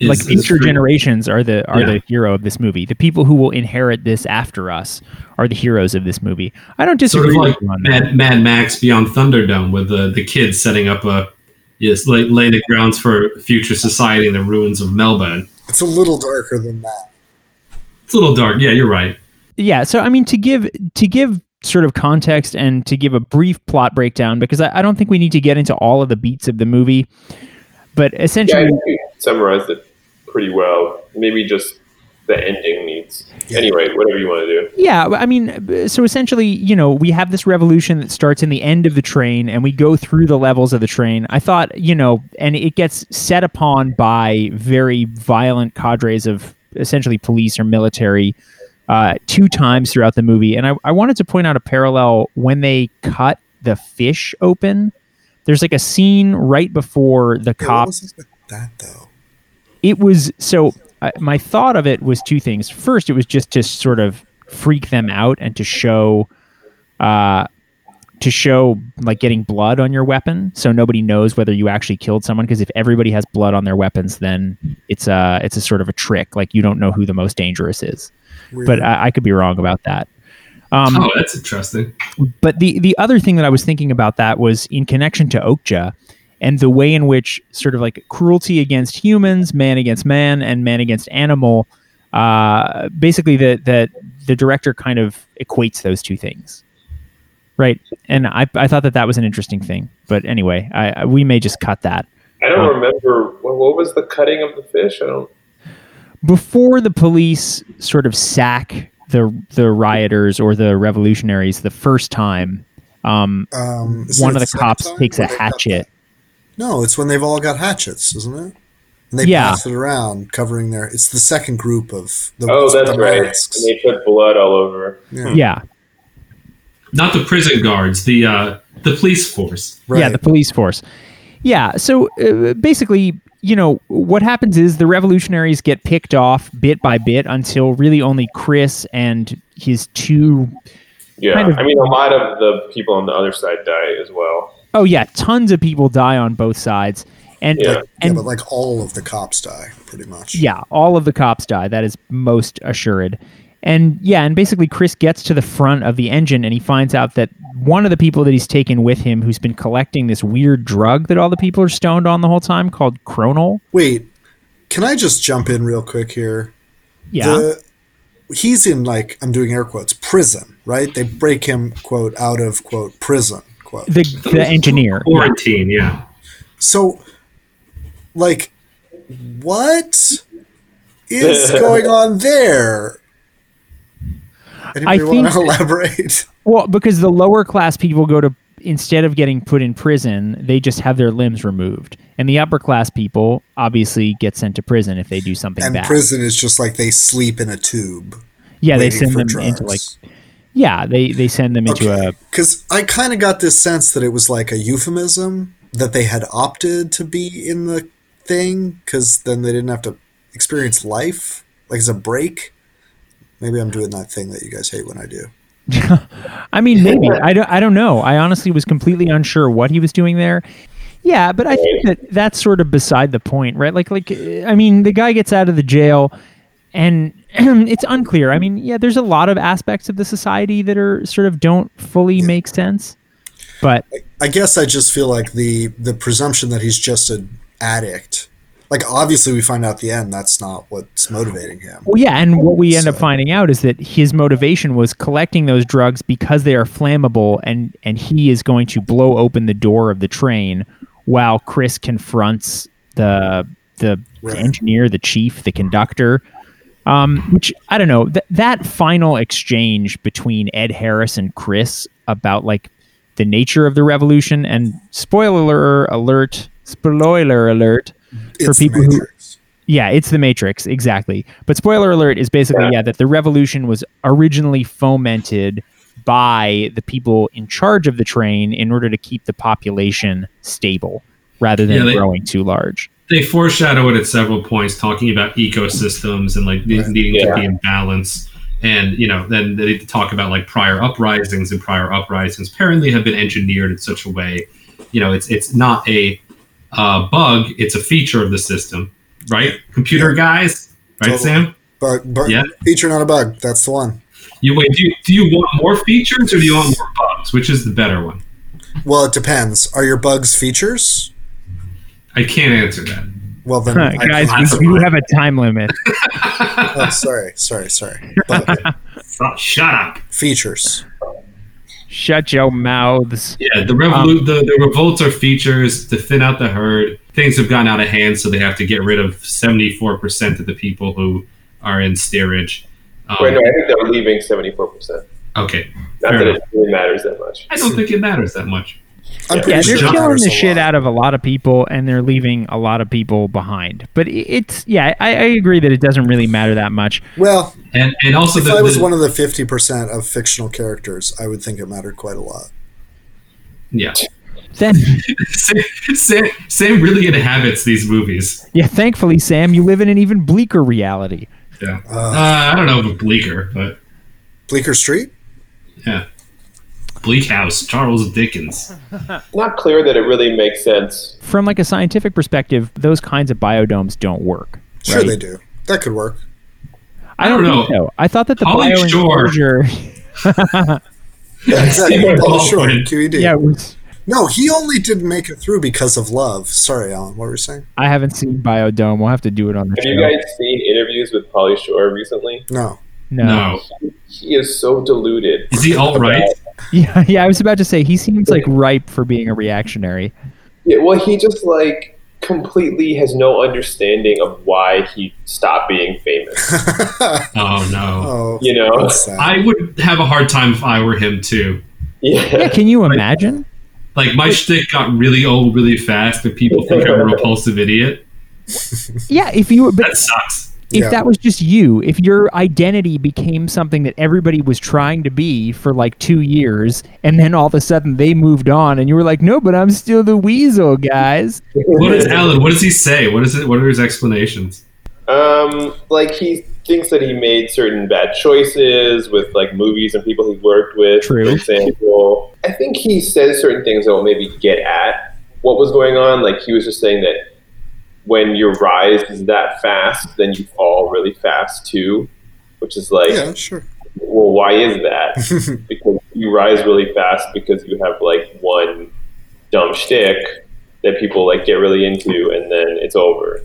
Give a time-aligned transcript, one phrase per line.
[0.00, 1.86] Is- like future generations are the are Yeah.
[1.86, 2.84] the hero of this movie.
[2.84, 5.00] The people who will inherit this after us
[5.38, 6.52] are the heroes of this movie.
[6.78, 7.34] I don't disagree.
[7.34, 7.90] Sort disagree of with like you.
[8.06, 11.28] Mad, Mad Max Beyond Thunderdome with the, the kids setting up a
[11.78, 15.48] yes, lay, lay the grounds for future society in the ruins of Melbourne.
[15.68, 17.10] It's a little darker than that.
[18.04, 18.60] It's a little dark.
[18.60, 19.16] Yeah, you're right.
[19.56, 23.20] yeah so i mean to give to give sort of context and to give a
[23.20, 26.08] brief plot breakdown because I, I don't think we need to get into all of
[26.08, 27.06] the beats of the movie
[27.94, 29.86] but essentially think you summarized it
[30.26, 31.02] pretty well.
[31.14, 31.78] Maybe just
[32.26, 33.24] the ending needs.
[33.54, 34.70] Anyway, whatever you want to do.
[34.76, 38.62] yeah i mean so essentially you know we have this revolution that starts in the
[38.62, 41.76] end of the train and we go through the levels of the train i thought
[41.76, 47.64] you know and it gets set upon by very violent cadres of essentially police or
[47.64, 48.34] military
[48.88, 50.56] uh, two times throughout the movie.
[50.56, 54.92] And I, I wanted to point out a parallel when they cut the fish open.
[55.44, 57.88] There's like a scene right before the cop.
[57.88, 59.08] was it with that though?
[59.82, 60.72] It was so.
[61.00, 62.70] Uh, my thought of it was two things.
[62.70, 66.28] First, it was just to sort of freak them out and to show,
[67.00, 67.48] uh,
[68.20, 72.24] to show like getting blood on your weapon, so nobody knows whether you actually killed
[72.24, 72.46] someone.
[72.46, 74.56] Because if everybody has blood on their weapons, then
[74.88, 76.36] it's a it's a sort of a trick.
[76.36, 78.12] Like you don't know who the most dangerous is.
[78.52, 78.66] Weird.
[78.66, 80.08] But I, I could be wrong about that.
[80.72, 81.92] Um, Oh, that's interesting.
[82.40, 85.40] but the the other thing that I was thinking about that was in connection to
[85.40, 85.92] Okja
[86.40, 90.64] and the way in which sort of like cruelty against humans, man against man, and
[90.64, 91.66] man against animal.
[92.12, 93.90] Uh, basically, that that
[94.26, 96.64] the director kind of equates those two things,
[97.58, 97.80] right?
[98.08, 99.88] And I I thought that that was an interesting thing.
[100.08, 102.06] But anyway, I, I we may just cut that.
[102.42, 105.00] I don't remember what, what was the cutting of the fish.
[105.02, 105.30] I don't.
[106.24, 112.64] Before the police sort of sack the the rioters or the revolutionaries the first time.
[113.04, 115.88] Um, um, one of the second cops time takes a where they cut hatchet.
[116.56, 118.56] No, it's when they've all got hatchets, isn't it?
[119.10, 119.50] And they Yeah.
[119.50, 120.84] pass it around, covering their.
[120.84, 122.50] It's the second group of the.
[122.50, 123.22] Oh, that's the right.
[123.22, 123.56] masks.
[123.62, 124.98] And they put blood all over.
[125.10, 125.32] Yeah.
[125.34, 125.62] Yeah,
[126.92, 129.80] Not the prison guards, the uh, the police force.
[129.88, 130.00] Right.
[130.00, 130.80] yeah, the police force.
[131.42, 136.80] Yeah, so uh, basically, you know, what happens is the revolutionaries get picked off bit
[136.80, 140.48] by bit until really only Chris and his two
[141.18, 143.92] Yeah, Kind of- I mean, a lot of the people on the other side die
[144.00, 144.54] as well.
[144.74, 147.04] oh yeah, tons of people die on both sides.
[147.42, 147.72] And Yeah.
[147.72, 150.34] yeah, and but like all of the cops die, pretty much.
[150.36, 151.66] Yeah, all of the cops die.
[151.68, 153.18] That is most assured.
[153.62, 156.94] And yeah, and basically Chris gets to the front of the engine and he finds
[156.94, 160.24] out that one of the people that he's taken with him who's been collecting this
[160.24, 163.60] weird drug that all the people are stoned on the whole time called Kronole.
[163.70, 164.08] Wait,
[164.68, 166.52] can I just jump in real quick here?
[167.12, 167.26] Yeah.
[167.26, 167.64] The,
[168.34, 170.92] he's in like I'm doing air quotes prison, right?
[170.92, 173.86] They break him quote out of quote prison quote.
[173.86, 175.02] the the engineer.
[175.06, 175.12] Yeah.
[175.12, 176.04] Quarantine, yeah.
[176.58, 177.02] So,
[178.14, 178.52] like,
[179.40, 180.24] what
[181.08, 182.98] is going on there?
[184.76, 186.26] Anybody I want to think- elaborate?
[186.44, 190.60] Well, because the lower class people go to instead of getting put in prison, they
[190.60, 191.96] just have their limbs removed.
[192.18, 195.74] And the upper class people obviously get sent to prison if they do something And
[195.74, 195.86] bad.
[195.86, 198.14] prison is just like they sleep in a tube.
[198.60, 199.48] yeah, they send them drugs.
[199.48, 199.80] into like
[200.54, 204.02] yeah, they they send them into a Because I kind of got this sense that
[204.02, 207.88] it was like a euphemism that they had opted to be in the
[208.24, 209.96] thing because then they didn't have to
[210.34, 212.52] experience life, like as a break.
[213.42, 215.26] Maybe I'm doing that thing that you guys hate when I do.
[216.52, 217.48] I mean, maybe I don't.
[217.48, 217.98] I don't know.
[217.98, 220.42] I honestly was completely unsure what he was doing there.
[221.02, 223.74] Yeah, but I think that that's sort of beside the point, right?
[223.74, 226.12] Like, like uh, I mean, the guy gets out of the jail,
[226.72, 228.30] and it's unclear.
[228.30, 231.40] I mean, yeah, there's a lot of aspects of the society that are sort of
[231.40, 232.96] don't fully make sense.
[233.60, 233.84] But
[234.20, 238.28] I guess I just feel like the the presumption that he's just an addict.
[238.72, 241.82] Like obviously we find out at the end that's not what's motivating him.
[241.84, 245.44] well, yeah, and what we end up finding out is that his motivation was collecting
[245.46, 249.54] those drugs because they are flammable, and and he is going to blow open the
[249.54, 250.64] door of the train
[251.04, 254.36] while Chris confronts the the, Right.
[254.36, 256.22] the engineer, the chief, the conductor.
[256.86, 262.44] Um, which I don't know th- that final exchange between Ed Harris and Chris about
[262.44, 262.70] like
[263.16, 267.92] the nature of the revolution and spoiler alert, spoiler alert
[268.40, 269.00] It's the people who
[269.66, 271.24] yeah, it's the Matrix, exactly.
[271.46, 275.62] But spoiler alert is basically yeah that the revolution was originally fomented
[276.04, 281.02] by the people in charge of the train in order to keep the population stable
[281.40, 282.90] rather than Yeah, they- growing too large.
[283.10, 286.88] they foreshadow it at several points, talking about ecosystems and like ne- Right.
[286.88, 287.26] needing Yeah.
[287.34, 288.28] to be in balance.
[288.62, 293.04] And you know, then they talk about like prior uprisings and prior uprisings apparently have
[293.04, 294.46] been engineered in such a way.
[294.92, 296.18] You know, it's it's not a
[296.72, 298.90] uh, bug; it's a feature of the system,
[299.30, 299.54] right?
[299.72, 301.18] Computer guys, right, Totally.
[301.18, 301.54] Sam?
[301.80, 302.42] But but Yeah.
[302.64, 303.38] feature not a bug.
[303.40, 304.02] That's the one.
[304.40, 304.68] You wait.
[304.72, 307.32] Do you, do you want more features or do you want more bugs?
[307.32, 308.22] Which is the better one?
[308.84, 309.72] Well, it depends.
[309.72, 311.12] Are your bugs features?
[312.16, 313.04] I can't answer that.
[313.44, 315.70] Well then, Huh, guys, That's we do have a time limit.
[316.24, 318.14] oh, sorry, sorry, sorry.
[318.28, 318.48] But
[319.20, 319.98] Oh, shut up.
[320.10, 320.84] features.
[321.92, 323.36] Shut your mouths.
[323.38, 326.98] Yeah, the, revolu- the the revolts are features to thin out the herd.
[327.12, 329.98] Things have gotten out of hand, so they have to get rid of seventy four
[329.98, 331.26] percent of the people who
[331.60, 332.66] are in steerage.
[333.10, 335.04] Um, Right, no, I think they're leaving 74%.
[335.36, 335.70] Okay,
[336.00, 336.36] Not that enough.
[336.38, 337.46] it really matters that much.
[337.50, 338.80] I don't think it matters that much.
[339.30, 340.62] I'm Yeah, pretty Yeah, sure they're it killing the shit lot.
[340.62, 343.86] out of a lot of people, and they're leaving a lot of people behind.
[343.94, 347.02] But it's yeah, I, I agree that it doesn't really matter that much.
[347.16, 350.06] Well, And and also if the, I was the- one of the fifty percent of
[350.06, 352.50] fictional characters, I would think it mattered quite a lot.
[353.70, 353.94] yeah,
[354.56, 354.74] Then
[355.28, 355.62] Sam,
[355.94, 358.46] Sam, Sam really inhabits these movies.
[358.52, 361.26] yeah, thankfully, Sam, you live in an even bleaker reality.
[361.62, 363.78] Yeah, Uh, uh, I don't know if bleaker, but
[364.48, 365.10] Bleecker Street.
[365.86, 366.06] yeah,
[367.02, 368.72] Bleak House, Charles Dickens.
[369.34, 371.16] Not clear that it really makes sense.
[371.20, 374.60] From like a scientific perspective, those kinds of biodomes don't work.
[374.84, 375.06] Sure, right?
[375.06, 375.38] they do.
[375.66, 376.16] That could work.
[377.18, 377.90] I don't, I don't think so.
[377.98, 379.24] I thought that the Pauly Shore.
[379.26, 380.78] bioenclosure.
[381.46, 381.98] Yeah, exactly.
[381.98, 382.68] Stephen Oh, sure.
[382.68, 383.20] QED.
[383.20, 383.76] yeah, was,
[384.06, 386.48] No, he only didn't make it through because of love.
[386.48, 387.16] Sorry, Alan.
[387.16, 387.66] What were you saying?
[387.76, 388.98] I haven't seen Biodome.
[388.98, 389.90] We'll have to do it on the Have show.
[389.90, 392.44] you guys seen interviews with Pauly Shore recently?
[392.50, 392.78] No.
[393.10, 393.24] no.
[393.24, 393.60] No,
[394.08, 395.48] He is so deluded.
[395.52, 396.22] is he alt right?
[396.72, 397.24] Yeah, yeah.
[397.24, 400.12] I was about to say he seems like ripe for being a reactionary.
[400.64, 406.38] Yeah, well, he just like completely has no understanding of why he stopped being famous.
[407.34, 408.02] Oh no.
[408.06, 408.88] oh, You know?
[409.18, 411.62] I would have a hard time if I were him too.
[412.00, 412.48] Yeah, Yeah.
[412.48, 413.44] can you imagine?
[413.96, 418.06] Like my shtick got really old really fast, and people think I'm a repulsive idiot.
[419.08, 420.51] Yeah, if you but That sucks.
[420.74, 420.90] If Yeah.
[420.90, 425.52] that was just you, if your identity became something that everybody was trying to be
[425.52, 428.94] for like two years, and then all of a sudden they moved on, and you
[428.94, 431.42] were like, no, but I'm still the weasel, guys.
[431.54, 432.42] What is Alan?
[432.42, 433.08] What does he say?
[433.12, 433.48] What is it?
[433.48, 434.64] What are his explanations?
[435.08, 440.30] Um, like he thinks that he made certain bad choices with like movies and people
[440.32, 441.02] he worked with.
[441.02, 441.24] True.
[441.24, 445.72] For example, I think he says certain things that will maybe get at what was
[445.72, 446.22] going on.
[446.22, 447.31] Like he was just saying that
[448.04, 452.08] when your rise is that fast, then you fall really fast too,
[452.58, 453.64] which is like, yeah, sure.
[453.96, 455.64] well, why is that?
[455.68, 458.92] because you rise really fast because you have like one
[459.50, 460.16] dumb shtick
[460.82, 463.40] that people like get really into, and then it's over.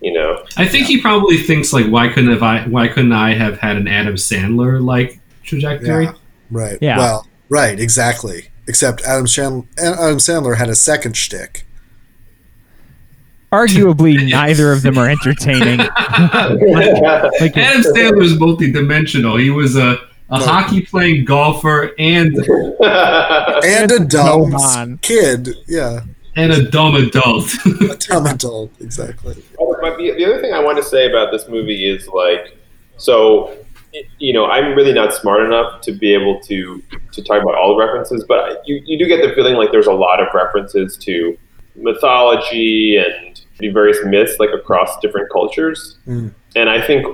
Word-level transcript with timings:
You 0.00 0.14
know. 0.14 0.44
I 0.56 0.66
think 0.66 0.86
he 0.86 1.00
probably 1.00 1.36
thinks 1.36 1.72
like, 1.72 1.86
why 1.86 2.08
couldn't 2.08 2.30
have 2.30 2.42
I? 2.42 2.62
Why 2.66 2.88
couldn't 2.88 3.12
I 3.12 3.34
have 3.34 3.58
had 3.58 3.76
an 3.76 3.88
Adam 3.88 4.14
Sandler 4.14 4.82
like 4.82 5.20
trajectory? 5.42 6.04
Yeah. 6.04 6.14
Right. 6.50 6.78
Yeah. 6.80 6.98
Well, 6.98 7.26
right, 7.48 7.78
exactly. 7.78 8.48
Except 8.66 9.02
Adam, 9.02 9.26
Shan- 9.26 9.68
Adam 9.78 10.18
Sandler 10.18 10.56
had 10.56 10.68
a 10.68 10.74
second 10.74 11.16
shtick. 11.16 11.66
Arguably, 13.52 14.30
neither 14.30 14.72
of 14.72 14.82
them 14.82 14.96
are 14.98 15.08
entertaining. 15.08 15.80
Like, 17.40 17.56
Adam 17.56 17.82
Sandler 17.82 18.18
was 18.18 18.32
multidimensional. 18.34 19.40
He 19.40 19.50
was 19.50 19.76
a, 19.76 19.98
a 20.30 20.38
No. 20.38 20.44
hockey 20.46 20.82
playing 20.82 21.24
golfer 21.24 21.90
and 21.98 22.36
And 22.80 23.90
a 23.92 23.98
dumb 24.04 24.52
Gohan. 24.52 25.00
kid. 25.02 25.48
Yeah. 25.66 26.00
and 26.36 26.52
a 26.52 26.70
dumb 26.70 26.94
adult. 26.96 27.52
A 27.66 27.96
dumb 27.96 28.26
adult. 28.26 28.70
Exactly. 28.80 29.34
But 29.58 29.96
the, 29.96 30.12
the 30.16 30.24
other 30.24 30.40
thing 30.40 30.52
I 30.52 30.62
want 30.62 30.76
to 30.78 30.84
say 30.84 31.08
about 31.08 31.32
this 31.32 31.48
movie 31.48 31.86
is 31.86 32.06
like, 32.08 32.56
so 32.98 33.56
you 34.18 34.32
know, 34.32 34.46
I'm 34.46 34.74
really 34.76 34.92
not 34.92 35.12
smart 35.14 35.42
enough 35.44 35.80
to 35.82 35.92
be 35.92 36.14
able 36.14 36.38
to 36.42 36.80
to 37.12 37.22
talk 37.24 37.42
about 37.42 37.56
all 37.56 37.74
the 37.76 37.84
references, 37.84 38.24
but 38.28 38.62
you, 38.66 38.80
you 38.84 38.96
do 38.98 39.06
get 39.08 39.26
the 39.26 39.34
feeling 39.34 39.54
like 39.56 39.72
there's 39.72 39.88
a 39.88 39.92
lot 39.92 40.20
of 40.20 40.28
references 40.32 40.96
to 40.98 41.36
mythology 41.74 42.98
and 42.98 43.29
the 43.60 43.68
various 43.68 43.98
myths 44.04 44.36
like 44.38 44.50
across 44.50 44.98
different 45.00 45.30
cultures. 45.30 45.98
Mm. 46.06 46.34
And 46.56 46.68
I 46.68 46.80
think 46.84 47.06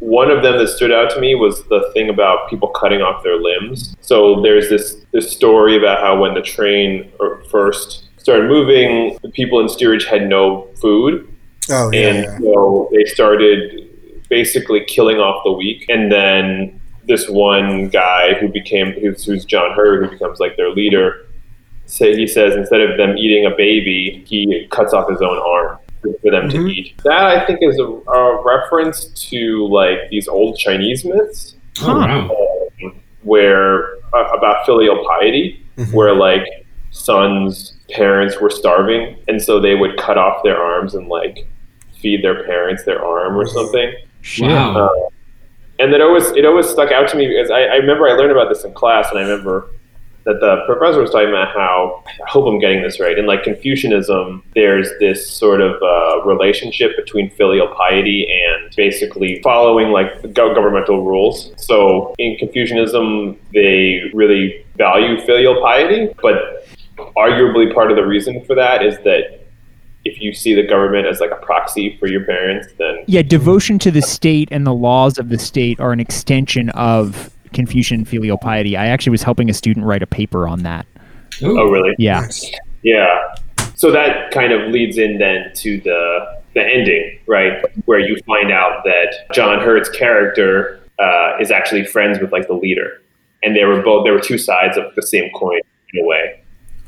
one 0.00 0.30
of 0.30 0.42
them 0.42 0.58
that 0.58 0.68
stood 0.68 0.92
out 0.92 1.10
to 1.10 1.20
me 1.20 1.34
was 1.34 1.64
the 1.64 1.90
thing 1.94 2.08
about 2.08 2.48
people 2.48 2.68
cutting 2.68 3.02
off 3.02 3.24
their 3.24 3.40
limbs. 3.40 3.96
So 4.00 4.40
there's 4.42 4.68
this 4.68 4.96
this 5.12 5.30
story 5.32 5.76
about 5.76 6.00
how 6.00 6.20
when 6.20 6.34
the 6.34 6.42
train 6.42 7.10
er, 7.20 7.42
first 7.50 8.04
started 8.18 8.48
moving, 8.48 9.18
the 9.22 9.30
people 9.30 9.58
in 9.60 9.68
steerage 9.68 10.04
had 10.04 10.28
no 10.28 10.68
food, 10.80 11.26
Oh, 11.70 11.90
yeah. 11.92 12.08
and 12.08 12.24
yeah. 12.24 12.38
so 12.38 12.88
they 12.92 13.04
started 13.04 13.88
basically 14.28 14.84
killing 14.84 15.18
off 15.18 15.42
the 15.44 15.52
weak. 15.52 15.86
And 15.88 16.12
then 16.12 16.80
this 17.06 17.28
one 17.28 17.88
guy 17.88 18.34
who 18.34 18.48
became 18.48 18.92
who's, 18.92 19.24
who's 19.24 19.44
John 19.44 19.74
Hurt, 19.74 20.04
who 20.04 20.10
becomes 20.10 20.40
like 20.40 20.56
their 20.56 20.70
leader, 20.70 21.26
say 21.88 22.14
he 22.14 22.26
says 22.26 22.54
instead 22.54 22.80
of 22.80 22.96
them 22.96 23.16
eating 23.18 23.46
a 23.46 23.50
baby, 23.50 24.22
he 24.26 24.66
cuts 24.70 24.92
off 24.92 25.08
his 25.10 25.20
own 25.22 25.38
arm 25.38 25.78
for 26.22 26.30
them 26.30 26.48
to 26.50 26.58
Mhm. 26.58 26.70
eat. 26.70 26.94
That 27.04 27.24
I 27.26 27.44
think 27.46 27.58
is 27.62 27.78
a, 27.78 27.84
a 27.84 28.42
reference 28.44 29.06
to 29.30 29.66
like 29.68 30.08
these 30.10 30.28
old 30.28 30.56
Chinese 30.58 31.04
myths 31.04 31.56
oh 31.82 31.98
wow! 31.98 32.92
where 33.22 33.96
uh, 34.14 34.24
about 34.36 34.64
filial 34.64 35.04
piety, 35.06 35.60
Mhm. 35.76 35.92
where 35.94 36.14
like 36.14 36.44
sons' 36.90 37.74
parents 37.90 38.40
were 38.40 38.50
starving, 38.50 39.16
and 39.28 39.40
so 39.42 39.60
they 39.60 39.74
would 39.74 39.96
cut 39.96 40.16
off 40.18 40.42
their 40.42 40.56
arms 40.56 40.94
and 40.94 41.08
like 41.08 41.46
feed 42.00 42.22
their 42.22 42.44
parents 42.44 42.84
their 42.84 43.04
arm 43.04 43.36
or 43.36 43.46
something. 43.46 43.92
Wow. 44.40 44.76
Uh, 44.86 45.08
and 45.80 45.92
that 45.92 46.00
always 46.00 46.30
it 46.32 46.44
always 46.44 46.68
stuck 46.68 46.90
out 46.92 47.08
to 47.08 47.16
me 47.16 47.26
because 47.28 47.50
I, 47.50 47.62
I 47.62 47.74
remember 47.76 48.08
I 48.08 48.12
learned 48.12 48.32
about 48.32 48.48
this 48.48 48.64
in 48.64 48.72
class, 48.72 49.10
and 49.10 49.18
I 49.18 49.22
remember 49.22 49.70
that 50.28 50.40
the 50.40 50.62
professor 50.66 51.00
was 51.00 51.10
talking 51.10 51.30
about 51.30 51.54
how 51.54 52.04
I 52.06 52.28
hope 52.28 52.46
I'm 52.46 52.58
getting 52.58 52.82
this 52.82 53.00
right. 53.00 53.18
In 53.18 53.24
like 53.24 53.44
Confucianism, 53.44 54.44
there's 54.54 54.90
this 55.00 55.30
sort 55.30 55.62
of 55.62 55.82
uh, 55.82 56.22
relationship 56.26 56.96
between 56.96 57.30
filial 57.30 57.68
piety 57.68 58.28
and 58.30 58.70
basically 58.76 59.40
following 59.42 59.90
like 59.90 60.34
governmental 60.34 61.02
rules. 61.06 61.52
So 61.56 62.14
in 62.18 62.36
Confucianism, 62.38 63.38
they 63.54 64.02
really 64.12 64.66
value 64.76 65.18
filial 65.24 65.62
piety, 65.62 66.12
but 66.20 66.68
arguably 67.16 67.72
part 67.72 67.90
of 67.90 67.96
the 67.96 68.06
reason 68.06 68.44
for 68.44 68.54
that 68.54 68.84
is 68.84 68.96
that 69.04 69.46
if 70.04 70.20
you 70.20 70.34
see 70.34 70.54
the 70.54 70.62
government 70.62 71.06
as 71.06 71.20
like 71.20 71.30
a 71.30 71.36
proxy 71.36 71.96
for 71.98 72.06
your 72.06 72.24
parents, 72.24 72.68
then 72.78 73.04
Yeah, 73.06 73.22
devotion 73.22 73.78
to 73.80 73.90
the 73.90 74.02
state 74.02 74.48
and 74.50 74.66
the 74.66 74.74
laws 74.74 75.18
of 75.18 75.30
the 75.30 75.38
state 75.38 75.80
are 75.80 75.92
an 75.92 76.00
extension 76.00 76.68
of 76.70 77.30
Confucian 77.52 78.04
filial 78.04 78.38
piety. 78.38 78.76
I 78.76 78.86
actually 78.86 79.10
was 79.12 79.22
helping 79.22 79.48
a 79.50 79.54
student 79.54 79.86
write 79.86 80.02
a 80.02 80.06
paper 80.06 80.46
on 80.48 80.62
that. 80.62 80.86
oh 81.42 81.68
really? 81.70 81.94
Yeah. 81.98 82.20
Nice. 82.20 82.50
Yeah. 82.82 83.34
So 83.74 83.90
that 83.92 84.30
kind 84.32 84.52
of 84.52 84.70
leads 84.72 84.98
in 84.98 85.18
then 85.18 85.52
to 85.56 85.80
the 85.80 86.40
the 86.54 86.62
ending, 86.62 87.18
right, 87.26 87.62
where 87.84 88.00
you 88.00 88.16
find 88.26 88.50
out 88.50 88.82
that 88.84 89.32
John 89.32 89.60
Hurt's 89.60 89.88
character 89.90 90.80
uh, 90.98 91.36
is 91.40 91.50
actually 91.50 91.84
friends 91.84 92.18
with 92.20 92.32
like 92.32 92.48
the 92.48 92.54
leader, 92.54 93.00
and 93.44 93.54
they 93.54 93.64
were 93.64 93.82
both 93.82 94.04
there 94.04 94.12
were 94.14 94.20
two 94.20 94.38
sides 94.38 94.76
of 94.76 94.94
the 94.96 95.02
same 95.02 95.30
coin 95.34 95.60
in 95.92 96.04
a 96.04 96.06
way. 96.08 96.40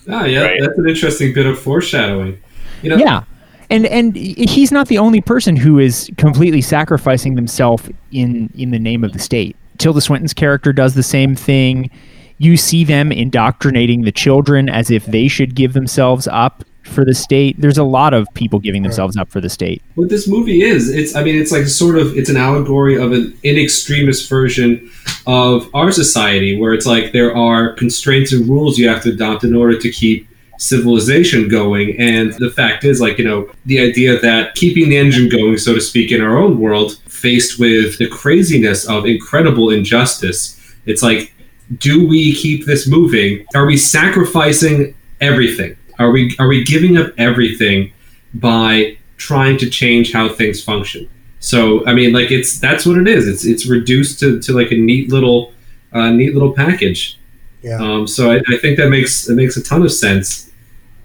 Ah, 0.09 0.25
yeah, 0.25 0.43
Right. 0.43 0.61
that's 0.61 0.79
an 0.79 0.89
interesting 0.89 1.33
bit 1.35 1.47
of 1.47 1.59
foreshadowing. 1.59 2.39
You 2.83 2.91
know, 2.91 2.97
Yeah. 2.97 3.23
And 3.69 3.87
and 3.87 4.17
he's 4.17 4.73
not 4.73 4.89
the 4.89 4.99
only 4.99 5.21
person 5.21 5.55
who 5.55 5.79
is 5.79 6.11
completely 6.17 6.61
sacrificing 6.63 7.37
themselves 7.37 7.89
in 8.11 8.51
in 8.57 8.71
the 8.73 8.79
name 8.81 9.05
of 9.05 9.13
the 9.13 9.21
state. 9.21 9.55
Tilda 9.81 10.01
Swinton's 10.01 10.35
character 10.35 10.73
does 10.73 10.95
the 10.95 11.03
same 11.03 11.35
thing. 11.35 11.91
You 12.39 12.57
see 12.57 12.85
them 12.85 13.11
indoctrinating 13.11 14.03
the 14.03 14.13
children 14.13 14.69
as 14.69 14.91
if 14.91 15.07
they 15.07 15.27
should 15.27 15.55
give 15.55 15.73
themselves 15.73 16.29
up 16.29 16.65
for 16.85 17.05
the 17.05 17.15
state. 17.15 17.61
There's 17.61 17.79
a 17.79 17.85
lot 17.85 18.15
of 18.15 18.27
people 18.35 18.59
giving 18.59 18.83
themselves 18.83 19.17
up 19.17 19.31
for 19.31 19.41
the 19.41 19.49
state. 19.49 19.83
what 19.95 20.09
this 20.09 20.27
movie 20.27 20.63
is 20.63 20.89
it's 20.89 21.15
i 21.15 21.23
mean 21.23 21.37
it's 21.37 21.53
like 21.53 21.67
sort 21.67 21.97
of 21.99 22.17
it's 22.17 22.31
an 22.31 22.37
allegory 22.37 22.97
of 22.97 23.13
an 23.13 23.37
in 23.43 23.59
extremis 23.59 24.27
version 24.27 24.91
of 25.27 25.69
our 25.75 25.93
society 25.93 26.59
where 26.59 26.73
it's 26.73 26.87
like 26.87 27.13
there 27.13 27.37
are 27.37 27.75
constraints 27.75 28.33
and 28.33 28.49
rules 28.49 28.79
you 28.79 28.89
have 28.89 29.03
to 29.03 29.11
adopt 29.11 29.45
in 29.45 29.55
order 29.55 29.79
to 29.79 29.91
keep 29.91 30.27
civilization 30.61 31.49
going 31.49 31.99
and 31.99 32.35
the 32.35 32.51
fact 32.51 32.85
is 32.85 33.01
like 33.01 33.17
you 33.19 33.25
know 33.25 33.51
the 33.65 33.81
idea 33.81 34.21
that 34.21 34.55
keeping 34.55 34.91
the 34.91 34.97
engine 34.97 35.29
going 35.29 35.57
so 35.57 35.75
to 35.75 35.81
speak 35.81 36.13
in 36.13 36.21
our 36.21 36.37
own 36.37 36.59
world 36.59 36.99
faced 37.09 37.59
with 37.59 37.97
the 37.99 38.09
craziness 38.09 38.87
of 38.87 39.07
incredible 39.07 39.71
injustice 39.71 40.61
it's 40.85 41.03
like 41.03 41.33
do 41.79 42.07
we 42.07 42.35
keep 42.35 42.67
this 42.67 42.87
moving 42.87 43.45
are 43.55 43.65
we 43.65 43.77
sacrificing 43.77 44.95
everything 45.23 45.75
are 45.99 46.11
we 46.11 46.37
are 46.39 46.49
we 46.49 46.63
giving 46.63 46.99
up 46.99 47.11
everything 47.17 47.91
by 48.35 48.99
trying 49.21 49.59
to 49.59 49.69
change 49.69 50.13
how 50.13 50.29
things 50.29 50.65
function. 50.65 51.09
So 51.39 51.87
I 51.87 51.95
mean, 51.95 52.13
like 52.13 52.31
it's 52.31 52.59
that's 52.59 52.85
what 52.85 52.99
it 52.99 53.07
is. 53.07 53.29
It's 53.29 53.45
it's 53.45 53.67
reduced 53.67 54.19
to, 54.21 54.41
to 54.41 54.53
like 54.53 54.73
a 54.73 54.77
neat 54.77 55.11
little 55.11 55.53
uh, 55.93 56.11
neat 56.11 56.35
little 56.35 56.53
package. 56.53 57.19
Yeah. 57.63 57.79
Um, 57.79 58.07
so 58.07 58.31
I, 58.31 58.41
I 58.49 58.57
think 58.57 58.79
that 58.79 58.89
makes 58.89 59.29
it 59.29 59.35
makes 59.35 59.57
a 59.57 59.63
ton 59.63 59.83
of 59.83 59.93
sense 59.93 60.50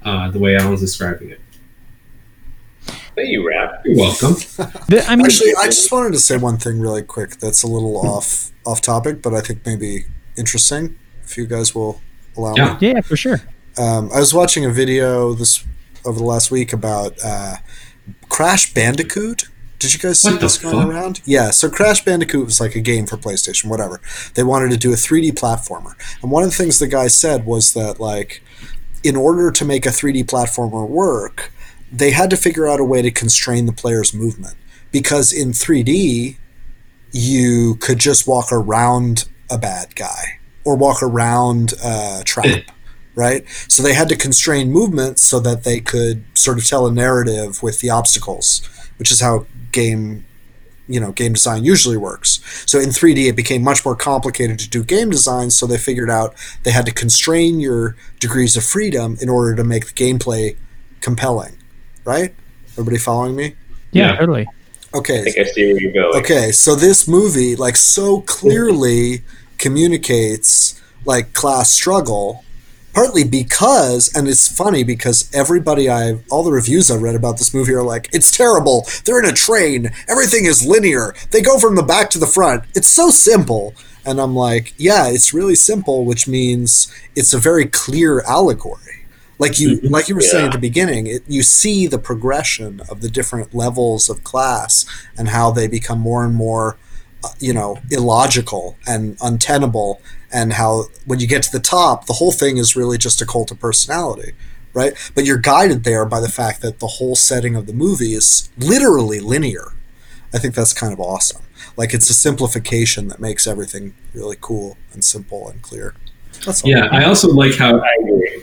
uh, 0.06 0.30
the 0.32 0.40
way 0.40 0.56
Alan's 0.56 0.80
describing 0.82 1.32
it. 1.32 1.42
Thank 3.16 3.30
you, 3.30 3.48
Rap. 3.48 3.82
You're 3.86 3.98
welcome. 3.98 4.34
The- 4.88 5.04
I 5.08 5.16
mean, 5.16 5.26
Actually, 5.26 5.54
I 5.58 5.66
just 5.68 5.92
wanted 5.92 6.14
to 6.14 6.20
say 6.20 6.38
one 6.38 6.58
thing 6.58 6.80
really 6.80 7.02
quick. 7.02 7.38
That's 7.38 7.64
a 7.64 7.68
little 7.68 7.98
off 7.98 8.52
off 8.66 8.82
topic, 8.82 9.22
but 9.22 9.34
I 9.34 9.42
think 9.42 9.66
maybe 9.66 10.06
interesting. 10.38 10.98
If 11.24 11.38
you 11.38 11.46
guys 11.48 11.74
will 11.74 12.02
allow 12.36 12.56
Yeah. 12.56 12.78
me. 12.80 12.88
yeah, 12.92 13.02
for 13.02 13.16
sure. 13.16 13.42
Um, 13.78 14.10
I 14.14 14.20
was 14.20 14.34
watching 14.34 14.66
a 14.66 14.70
video 14.70 15.34
this 15.34 15.64
over 16.06 16.20
the 16.20 16.26
last 16.26 16.52
week 16.52 16.74
about 16.74 17.14
uh, 17.24 17.56
Crash 18.30 18.74
Bandicoot. 18.74 19.46
Did 19.80 19.94
you 19.94 20.00
guys 20.00 20.20
see 20.22 20.32
What 20.32 20.42
this 20.42 20.58
going 20.58 20.78
fuck? 20.78 20.88
around? 20.90 21.22
Yeah, 21.26 21.52
so 21.52 21.70
Crash 21.70 22.04
Bandicoot 22.06 22.46
was 22.46 22.60
like 22.62 22.76
a 22.76 22.80
game 22.82 23.06
for 23.06 23.18
PlayStation, 23.18 23.66
whatever. 23.66 24.02
They 24.36 24.44
wanted 24.44 24.72
to 24.72 24.78
do 24.78 24.92
a 24.94 24.96
3D 24.96 25.34
platformer. 25.34 25.94
And 26.22 26.32
one 26.32 26.44
of 26.44 26.50
the 26.50 26.56
things 26.56 26.80
the 26.80 26.88
guy 26.88 27.08
said 27.08 27.46
was 27.46 27.74
that, 27.74 28.00
like, 28.00 28.42
in 29.06 29.16
order 29.16 29.52
to 29.52 29.64
make 29.64 29.86
a 29.86 29.90
3D 29.90 30.26
platformer 30.26 30.90
work, 30.90 31.52
they 31.92 32.10
had 32.10 32.32
to 32.32 32.36
figure 32.36 32.68
out 32.68 32.80
a 32.80 32.84
way 32.84 33.04
to 33.04 33.12
constrain 33.12 33.68
the 33.68 33.72
player's 33.72 34.16
movement. 34.16 34.56
Because 34.92 35.32
in 35.32 35.50
3D, 35.50 36.38
you 37.12 37.76
could 37.76 38.00
just 38.00 38.28
walk 38.28 38.52
around 38.52 39.26
a 39.52 39.60
bad 39.60 39.96
guy 39.96 40.40
or 40.64 40.76
walk 40.76 41.04
around 41.04 41.74
a 41.84 42.24
trap, 42.26 42.48
hmm. 42.48 42.70
right? 43.14 43.46
So 43.68 43.84
they 43.84 43.94
had 43.94 44.10
to 44.10 44.16
constrain 44.16 44.72
movement 44.72 45.20
so 45.20 45.40
that 45.42 45.64
they 45.64 45.82
could 45.82 46.24
sort 46.34 46.58
of 46.58 46.66
tell 46.66 46.88
a 46.88 46.92
narrative 46.92 47.62
with 47.62 47.82
the 47.82 47.92
obstacles, 47.92 48.68
which 48.98 49.12
is 49.12 49.22
how 49.22 49.46
game 49.72 50.26
you 50.88 51.00
know 51.00 51.12
game 51.12 51.34
design 51.34 51.64
usually 51.64 51.98
works 51.98 52.40
so 52.66 52.80
in 52.80 52.90
3d 52.90 53.28
it 53.30 53.36
became 53.36 53.64
much 53.64 53.84
more 53.84 53.96
complicated 53.96 54.60
to 54.60 54.70
do 54.70 54.84
game 54.84 55.10
design 55.10 55.50
so 55.50 55.66
they 55.66 55.78
figured 55.78 56.10
out 56.10 56.36
they 56.64 56.72
had 56.72 56.86
to 56.86 56.94
constrain 56.94 57.60
your 57.60 57.96
degrees 58.20 58.56
of 58.56 58.64
freedom 58.64 59.18
in 59.20 59.28
order 59.30 59.56
to 59.56 59.64
make 59.64 59.88
the 59.88 59.94
gameplay 59.94 60.56
compelling 61.02 61.58
right 62.04 62.34
everybody 62.74 62.98
following 63.00 63.36
me 63.36 63.56
Yeah, 63.92 64.12
Yeah. 64.12 64.16
totally. 64.18 64.48
okay 64.94 65.22
I 65.22 65.24
think 65.24 65.38
I 65.40 65.44
see 65.44 65.66
where 65.74 65.82
you're 65.82 65.92
going. 65.92 66.20
Okay, 66.24 66.52
so 66.52 66.76
this 66.76 67.08
movie 67.08 67.56
like 67.56 67.76
so 67.78 68.22
clearly 68.22 69.24
communicates 69.58 70.80
like 71.04 71.34
class 71.34 71.72
struggle 71.72 72.45
partly 72.96 73.26
because 73.26 74.10
and 74.16 74.28
it's 74.28 74.48
funny 74.48 74.84
because 74.84 75.30
everybody 75.34 75.90
I 75.90 76.18
all 76.32 76.44
the 76.44 76.52
reviews 76.52 76.90
I 76.90 76.96
read 76.96 77.14
about 77.14 77.38
this 77.38 77.54
movie 77.54 77.74
are 77.74 77.84
like 77.84 78.10
it's 78.14 78.36
terrible. 78.36 78.88
They're 79.04 79.20
in 79.20 79.30
a 79.30 79.34
train. 79.34 79.92
Everything 80.08 80.46
is 80.46 80.66
linear. 80.66 81.14
They 81.32 81.42
go 81.42 81.60
from 81.60 81.76
the 81.76 81.84
back 81.84 82.10
to 82.12 82.20
the 82.20 82.26
front. 82.26 82.64
It's 82.74 82.88
so 82.88 83.10
simple. 83.10 83.76
And 84.06 84.22
I'm 84.22 84.36
like, 84.36 84.74
yeah, 84.78 85.08
it's 85.08 85.34
really 85.34 85.56
simple, 85.56 86.06
which 86.06 86.28
means 86.28 86.94
it's 87.16 87.34
a 87.34 87.40
very 87.40 87.66
clear 87.66 88.22
allegory. 88.22 89.06
Like 89.38 89.60
you 89.60 89.82
like 89.82 90.08
you 90.08 90.16
were 90.16 90.22
saying 90.22 90.46
at 90.46 90.52
the 90.54 90.58
beginning, 90.58 91.08
it, 91.08 91.24
you 91.28 91.44
see 91.44 91.88
the 91.88 92.00
progression 92.00 92.82
of 92.90 93.02
the 93.02 93.10
different 93.10 93.54
levels 93.54 94.10
of 94.10 94.24
class 94.24 94.86
and 95.18 95.28
how 95.28 95.52
they 95.52 95.68
become 95.68 96.00
more 96.00 96.24
and 96.24 96.34
more 96.34 96.78
uh, 97.26 97.30
you 97.40 97.54
know, 97.54 97.78
illogical 97.90 98.78
and 98.88 99.18
untenable, 99.22 100.00
and 100.36 100.54
how 100.54 100.84
when 101.06 101.22
you 101.22 101.28
get 101.28 101.42
to 101.44 101.52
the 101.52 101.62
top, 101.62 102.08
the 102.08 102.14
whole 102.14 102.34
thing 102.34 102.58
is 102.58 102.76
really 102.76 102.98
just 102.98 103.22
a 103.22 103.26
cult 103.26 103.52
of 103.52 103.60
personality, 103.60 104.34
right? 104.74 104.94
But 105.16 105.24
you're 105.24 105.38
guided 105.38 105.86
there 105.86 106.06
by 106.06 106.20
the 106.20 106.28
fact 106.28 106.62
that 106.62 106.80
the 106.80 106.88
whole 106.88 107.16
setting 107.16 107.56
of 107.56 107.68
the 107.68 107.74
movie 107.74 108.14
is 108.14 108.50
literally 108.58 109.22
linear. 109.22 109.72
I 110.34 110.38
think 110.40 110.54
that's 110.54 110.74
kind 110.74 110.92
of 110.92 111.00
awesome. 111.00 111.44
Like 111.78 111.94
it's 111.94 112.10
a 112.10 112.14
simplification 112.14 113.08
that 113.08 113.22
makes 113.22 113.48
everything 113.48 113.96
really 114.14 114.36
cool 114.42 114.78
and 114.92 115.06
simple 115.06 115.48
and 115.48 115.62
clear. 115.62 115.96
That's 116.46 116.66
all. 116.66 116.70
Yeah, 116.70 116.88
I 116.92 117.06
also 117.06 117.30
like 117.30 117.56
how 117.56 117.82